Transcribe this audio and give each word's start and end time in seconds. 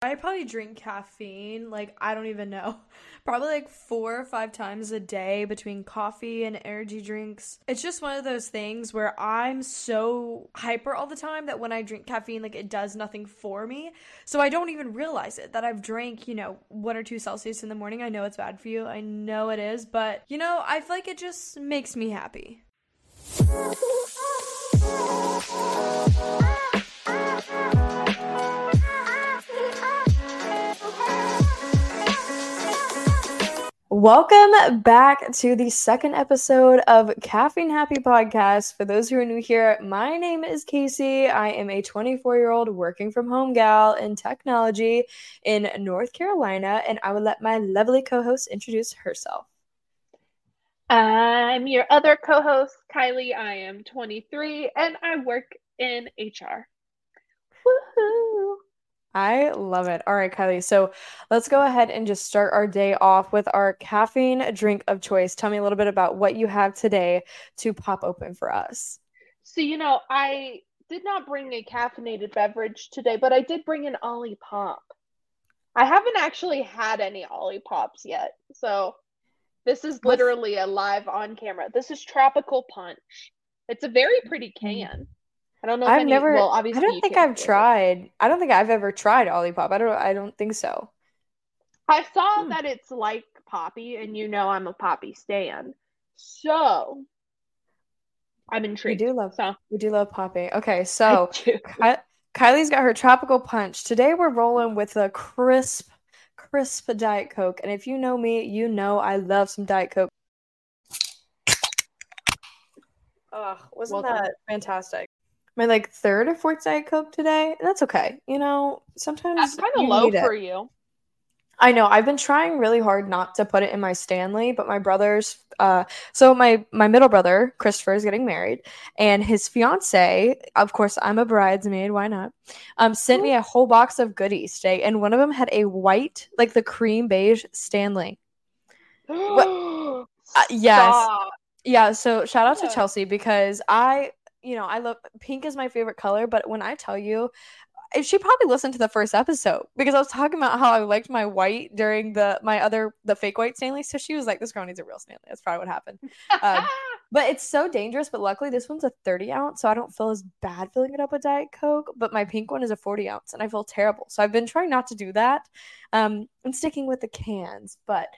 I 0.00 0.14
probably 0.14 0.44
drink 0.44 0.76
caffeine, 0.76 1.70
like, 1.70 1.96
I 2.00 2.14
don't 2.14 2.26
even 2.26 2.50
know. 2.50 2.76
Probably 3.24 3.48
like 3.48 3.68
four 3.68 4.20
or 4.20 4.24
five 4.24 4.52
times 4.52 4.92
a 4.92 5.00
day 5.00 5.44
between 5.44 5.82
coffee 5.82 6.44
and 6.44 6.58
energy 6.64 7.00
drinks. 7.00 7.58
It's 7.66 7.82
just 7.82 8.00
one 8.00 8.16
of 8.16 8.24
those 8.24 8.48
things 8.48 8.94
where 8.94 9.18
I'm 9.20 9.62
so 9.62 10.50
hyper 10.54 10.94
all 10.94 11.08
the 11.08 11.16
time 11.16 11.46
that 11.46 11.58
when 11.58 11.72
I 11.72 11.82
drink 11.82 12.06
caffeine, 12.06 12.42
like, 12.42 12.54
it 12.54 12.70
does 12.70 12.94
nothing 12.94 13.26
for 13.26 13.66
me. 13.66 13.90
So 14.24 14.40
I 14.40 14.48
don't 14.48 14.70
even 14.70 14.94
realize 14.94 15.36
it 15.38 15.52
that 15.52 15.64
I've 15.64 15.82
drank, 15.82 16.28
you 16.28 16.36
know, 16.36 16.58
one 16.68 16.96
or 16.96 17.02
two 17.02 17.18
Celsius 17.18 17.64
in 17.64 17.68
the 17.68 17.74
morning. 17.74 18.00
I 18.00 18.08
know 18.08 18.22
it's 18.22 18.36
bad 18.36 18.60
for 18.60 18.68
you. 18.68 18.86
I 18.86 19.00
know 19.00 19.50
it 19.50 19.58
is. 19.58 19.84
But, 19.84 20.22
you 20.28 20.38
know, 20.38 20.62
I 20.64 20.80
feel 20.80 20.94
like 20.94 21.08
it 21.08 21.18
just 21.18 21.58
makes 21.58 21.96
me 21.96 22.10
happy. 22.10 22.62
Welcome 33.98 34.82
back 34.82 35.32
to 35.32 35.56
the 35.56 35.70
second 35.70 36.14
episode 36.14 36.78
of 36.86 37.12
Caffeine 37.20 37.68
Happy 37.68 37.96
Podcast. 37.96 38.76
For 38.76 38.84
those 38.84 39.08
who 39.08 39.18
are 39.18 39.24
new 39.24 39.42
here, 39.42 39.76
my 39.82 40.16
name 40.16 40.44
is 40.44 40.62
Casey. 40.62 41.26
I 41.26 41.48
am 41.48 41.68
a 41.68 41.82
24 41.82 42.36
year 42.36 42.52
old 42.52 42.68
working 42.68 43.10
from 43.10 43.28
home 43.28 43.54
gal 43.54 43.94
in 43.94 44.14
technology 44.14 45.02
in 45.42 45.68
North 45.80 46.12
Carolina, 46.12 46.80
and 46.86 47.00
I 47.02 47.10
will 47.10 47.22
let 47.22 47.42
my 47.42 47.58
lovely 47.58 48.00
co 48.02 48.22
host 48.22 48.46
introduce 48.46 48.92
herself. 48.92 49.46
I'm 50.88 51.66
your 51.66 51.86
other 51.90 52.16
co 52.24 52.40
host, 52.40 52.76
Kylie. 52.94 53.34
I 53.34 53.54
am 53.54 53.82
23 53.82 54.70
and 54.76 54.96
I 55.02 55.16
work 55.16 55.56
in 55.80 56.08
HR. 56.16 56.68
I 59.18 59.50
love 59.50 59.88
it. 59.88 60.00
All 60.06 60.14
right, 60.14 60.32
Kylie. 60.32 60.62
So 60.62 60.92
let's 61.28 61.48
go 61.48 61.60
ahead 61.60 61.90
and 61.90 62.06
just 62.06 62.24
start 62.24 62.52
our 62.52 62.68
day 62.68 62.94
off 62.94 63.32
with 63.32 63.48
our 63.52 63.72
caffeine 63.72 64.54
drink 64.54 64.84
of 64.86 65.00
choice. 65.00 65.34
Tell 65.34 65.50
me 65.50 65.56
a 65.56 65.62
little 65.62 65.76
bit 65.76 65.88
about 65.88 66.14
what 66.14 66.36
you 66.36 66.46
have 66.46 66.74
today 66.74 67.22
to 67.56 67.72
pop 67.72 68.04
open 68.04 68.34
for 68.34 68.54
us. 68.54 69.00
So, 69.42 69.60
you 69.60 69.76
know, 69.76 69.98
I 70.08 70.60
did 70.88 71.02
not 71.02 71.26
bring 71.26 71.52
a 71.52 71.64
caffeinated 71.64 72.32
beverage 72.32 72.90
today, 72.92 73.16
but 73.16 73.32
I 73.32 73.40
did 73.40 73.64
bring 73.64 73.88
an 73.88 73.96
Olipop. 74.04 74.76
I 75.74 75.84
haven't 75.84 76.16
actually 76.16 76.62
had 76.62 77.00
any 77.00 77.26
Olipops 77.28 78.04
yet. 78.04 78.34
So 78.52 78.94
this 79.66 79.84
is 79.84 79.98
literally 80.04 80.58
a 80.58 80.66
live 80.66 81.08
on 81.08 81.34
camera. 81.34 81.70
This 81.74 81.90
is 81.90 82.04
Tropical 82.04 82.66
Punch. 82.72 83.32
It's 83.68 83.82
a 83.82 83.88
very 83.88 84.20
pretty 84.28 84.54
mm. 84.56 84.60
can. 84.60 85.08
I 85.62 85.66
don't 85.66 85.80
know. 85.80 85.86
I've 85.86 86.00
any, 86.00 86.10
never. 86.10 86.34
Well, 86.34 86.48
obviously, 86.48 86.78
I 86.78 86.82
don't 86.82 87.00
think 87.00 87.16
I've 87.16 87.36
tried. 87.36 87.98
It. 87.98 88.10
I 88.20 88.28
don't 88.28 88.38
think 88.38 88.52
I've 88.52 88.70
ever 88.70 88.92
tried 88.92 89.26
Olipop. 89.26 89.72
I 89.72 89.78
don't. 89.78 89.92
I 89.92 90.12
don't 90.12 90.36
think 90.36 90.54
so. 90.54 90.90
I 91.88 92.04
saw 92.14 92.44
hmm. 92.44 92.50
that 92.50 92.64
it's 92.64 92.90
like 92.90 93.24
Poppi, 93.46 93.96
and 93.96 94.16
you 94.16 94.28
know 94.28 94.48
I'm 94.48 94.66
a 94.66 94.72
Poppi 94.72 95.14
stan, 95.14 95.74
so 96.16 97.04
I'm 98.48 98.64
intrigued. 98.64 99.00
We 99.00 99.06
do 99.08 99.12
love. 99.14 99.34
So. 99.34 99.54
We 99.70 99.78
do 99.78 99.90
love 99.90 100.10
Poppi. 100.10 100.50
Okay, 100.52 100.84
so 100.84 101.30
Ky- 101.32 101.60
Kylie's 102.34 102.70
got 102.70 102.82
her 102.82 102.94
tropical 102.94 103.40
punch. 103.40 103.84
Today 103.84 104.14
we're 104.14 104.30
rolling 104.30 104.76
with 104.76 104.96
a 104.96 105.08
crisp, 105.10 105.90
crisp 106.36 106.90
Diet 106.96 107.30
Coke, 107.30 107.60
and 107.64 107.72
if 107.72 107.86
you 107.86 107.98
know 107.98 108.16
me, 108.16 108.44
you 108.44 108.68
know 108.68 108.98
I 108.98 109.16
love 109.16 109.50
some 109.50 109.64
Diet 109.64 109.90
Coke. 109.90 110.10
Oh, 113.32 113.56
wasn't 113.72 114.04
well 114.04 114.14
that 114.14 114.34
fantastic? 114.48 115.07
My 115.58 115.66
like 115.66 115.90
third 115.90 116.28
or 116.28 116.36
fourth 116.36 116.62
diet 116.64 116.86
coke 116.86 117.10
today. 117.12 117.56
That's 117.60 117.82
okay. 117.82 118.20
You 118.28 118.38
know, 118.38 118.82
sometimes 118.96 119.40
that's 119.40 119.56
kind 119.56 119.72
of 119.76 119.88
low 119.88 120.10
for 120.12 120.32
you. 120.32 120.70
I 121.58 121.72
know. 121.72 121.86
I've 121.86 122.04
been 122.04 122.16
trying 122.16 122.58
really 122.58 122.78
hard 122.78 123.08
not 123.08 123.34
to 123.34 123.44
put 123.44 123.64
it 123.64 123.72
in 123.72 123.80
my 123.80 123.92
Stanley, 123.92 124.52
but 124.52 124.68
my 124.68 124.78
brother's 124.78 125.36
uh 125.58 125.82
so 126.12 126.32
my 126.32 126.64
my 126.72 126.86
middle 126.86 127.08
brother, 127.08 127.56
Christopher, 127.58 127.94
is 127.94 128.04
getting 128.04 128.24
married, 128.24 128.60
and 128.96 129.24
his 129.24 129.48
fiance, 129.48 130.40
of 130.54 130.72
course, 130.72 130.96
I'm 131.02 131.18
a 131.18 131.24
bridesmaid, 131.24 131.90
why 131.90 132.06
not? 132.06 132.30
Um, 132.76 132.94
sent 132.94 133.24
me 133.24 133.34
a 133.34 133.42
whole 133.42 133.66
box 133.66 133.98
of 133.98 134.14
goodies 134.14 134.54
today, 134.54 134.84
and 134.84 135.00
one 135.00 135.12
of 135.12 135.18
them 135.18 135.32
had 135.32 135.48
a 135.50 135.64
white, 135.64 136.28
like 136.38 136.52
the 136.52 136.62
cream 136.62 137.08
beige 137.08 137.44
Stanley. 137.52 138.20
uh, 139.08 140.04
yes. 140.50 141.08
Yeah, 141.64 141.92
so 141.92 142.24
shout 142.24 142.46
out 142.46 142.58
to 142.60 142.74
Chelsea 142.74 143.04
because 143.04 143.60
I 143.68 144.12
you 144.42 144.56
know, 144.56 144.64
I 144.64 144.78
love 144.78 144.96
pink 145.20 145.44
is 145.44 145.56
my 145.56 145.68
favorite 145.68 145.96
color, 145.96 146.26
but 146.26 146.48
when 146.48 146.62
I 146.62 146.74
tell 146.74 146.96
you, 146.96 147.30
she 148.02 148.18
probably 148.18 148.46
listened 148.46 148.74
to 148.74 148.78
the 148.78 148.88
first 148.88 149.14
episode 149.14 149.66
because 149.76 149.94
I 149.94 149.98
was 149.98 150.08
talking 150.08 150.38
about 150.38 150.58
how 150.58 150.72
I 150.72 150.80
liked 150.80 151.08
my 151.08 151.24
white 151.24 151.74
during 151.74 152.12
the 152.12 152.38
my 152.42 152.60
other 152.60 152.94
the 153.04 153.16
fake 153.16 153.38
white 153.38 153.56
Stanley. 153.56 153.82
So 153.82 153.96
she 153.98 154.14
was 154.14 154.26
like, 154.26 154.40
"This 154.40 154.52
girl 154.52 154.66
needs 154.66 154.78
a 154.78 154.84
real 154.84 154.98
Stanley." 154.98 155.22
That's 155.26 155.40
probably 155.40 155.60
what 155.60 155.68
happened. 155.68 155.98
Um, 156.42 156.64
but 157.12 157.30
it's 157.30 157.48
so 157.48 157.68
dangerous. 157.68 158.10
But 158.10 158.20
luckily, 158.20 158.50
this 158.50 158.68
one's 158.68 158.84
a 158.84 158.92
30 159.04 159.32
ounce, 159.32 159.62
so 159.62 159.68
I 159.68 159.74
don't 159.74 159.94
feel 159.94 160.10
as 160.10 160.22
bad 160.42 160.70
filling 160.72 160.92
it 160.92 161.00
up 161.00 161.12
with 161.12 161.22
Diet 161.22 161.48
Coke. 161.52 161.92
But 161.96 162.12
my 162.12 162.24
pink 162.24 162.50
one 162.50 162.62
is 162.62 162.70
a 162.70 162.76
40 162.76 163.08
ounce, 163.08 163.32
and 163.32 163.42
I 163.42 163.48
feel 163.48 163.64
terrible. 163.64 164.06
So 164.10 164.22
I've 164.22 164.32
been 164.32 164.46
trying 164.46 164.70
not 164.70 164.88
to 164.88 164.94
do 164.94 165.12
that. 165.14 165.42
Um, 165.92 166.26
I'm 166.44 166.52
sticking 166.52 166.86
with 166.86 167.00
the 167.00 167.08
cans, 167.08 167.78
but 167.86 168.08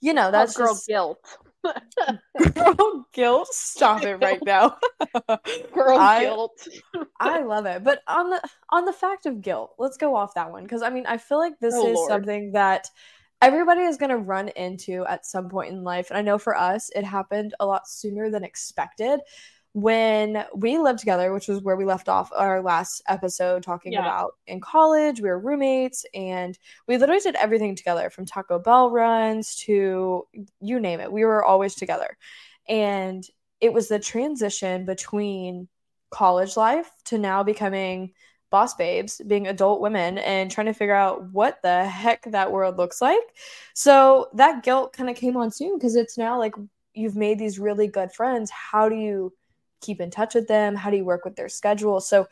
you 0.00 0.12
know 0.12 0.30
that's 0.32 0.56
girl 0.56 0.74
just... 0.74 0.88
guilt. 0.88 1.24
Girl 1.62 3.06
guilt. 3.12 3.48
Stop 3.52 4.02
it 4.02 4.16
right 4.16 4.40
now. 4.44 4.76
girl 5.72 5.98
I, 5.98 6.20
guilt. 6.24 6.68
I 7.20 7.42
love 7.42 7.66
it. 7.66 7.84
But 7.84 8.02
on 8.08 8.30
the 8.30 8.40
on 8.70 8.84
the 8.84 8.92
fact 8.92 9.26
of 9.26 9.42
guilt, 9.42 9.74
let's 9.78 9.96
go 9.96 10.14
off 10.14 10.34
that 10.34 10.50
one 10.50 10.62
because 10.62 10.82
I 10.82 10.90
mean 10.90 11.06
I 11.06 11.16
feel 11.16 11.38
like 11.38 11.58
this 11.60 11.74
oh, 11.76 11.86
is 11.88 11.94
Lord. 11.96 12.08
something 12.08 12.52
that 12.52 12.88
everybody 13.42 13.82
is 13.82 13.96
going 13.96 14.10
to 14.10 14.18
run 14.18 14.48
into 14.48 15.04
at 15.06 15.24
some 15.24 15.48
point 15.48 15.72
in 15.72 15.82
life. 15.82 16.10
And 16.10 16.18
I 16.18 16.22
know 16.22 16.38
for 16.38 16.56
us, 16.56 16.90
it 16.94 17.04
happened 17.04 17.54
a 17.58 17.66
lot 17.66 17.88
sooner 17.88 18.30
than 18.30 18.44
expected 18.44 19.20
when 19.72 20.44
we 20.54 20.78
lived 20.78 20.98
together, 20.98 21.32
which 21.32 21.46
was 21.46 21.62
where 21.62 21.76
we 21.76 21.84
left 21.84 22.08
off 22.08 22.30
our 22.34 22.60
last 22.60 23.02
episode 23.08 23.62
talking 23.62 23.92
yeah. 23.92 24.00
about 24.00 24.32
in 24.46 24.60
college, 24.60 25.20
we 25.20 25.28
were 25.28 25.38
roommates 25.38 26.04
and 26.12 26.58
we 26.88 26.96
literally 26.98 27.20
did 27.20 27.36
everything 27.36 27.76
together 27.76 28.10
from 28.10 28.26
Taco 28.26 28.58
Bell 28.58 28.90
runs 28.90 29.54
to 29.56 30.26
you 30.60 30.80
name 30.80 31.00
it. 31.00 31.12
We 31.12 31.24
were 31.24 31.44
always 31.44 31.76
together. 31.76 32.16
And 32.68 33.24
it 33.60 33.72
was 33.72 33.88
the 33.88 34.00
transition 34.00 34.86
between 34.86 35.68
college 36.10 36.56
life 36.56 36.90
to 37.04 37.18
now 37.18 37.44
becoming 37.44 38.12
boss 38.50 38.74
babes, 38.74 39.20
being 39.24 39.46
adult 39.46 39.80
women, 39.80 40.18
and 40.18 40.50
trying 40.50 40.66
to 40.66 40.74
figure 40.74 40.94
out 40.94 41.30
what 41.30 41.62
the 41.62 41.84
heck 41.84 42.22
that 42.32 42.50
world 42.50 42.76
looks 42.76 43.00
like. 43.00 43.20
So 43.74 44.28
that 44.34 44.64
guilt 44.64 44.92
kind 44.92 45.08
of 45.08 45.14
came 45.14 45.36
on 45.36 45.52
soon 45.52 45.78
because 45.78 45.94
it's 45.94 46.18
now 46.18 46.38
like 46.38 46.54
you've 46.92 47.14
made 47.14 47.38
these 47.38 47.60
really 47.60 47.86
good 47.86 48.10
friends. 48.12 48.50
How 48.50 48.88
do 48.88 48.96
you 48.96 49.32
keep 49.80 50.00
in 50.00 50.10
touch 50.10 50.34
with 50.34 50.48
them? 50.48 50.74
How 50.74 50.90
do 50.90 50.96
you 50.96 51.04
work 51.04 51.24
with 51.24 51.36
their 51.36 51.48
schedule? 51.48 52.00
So 52.00 52.28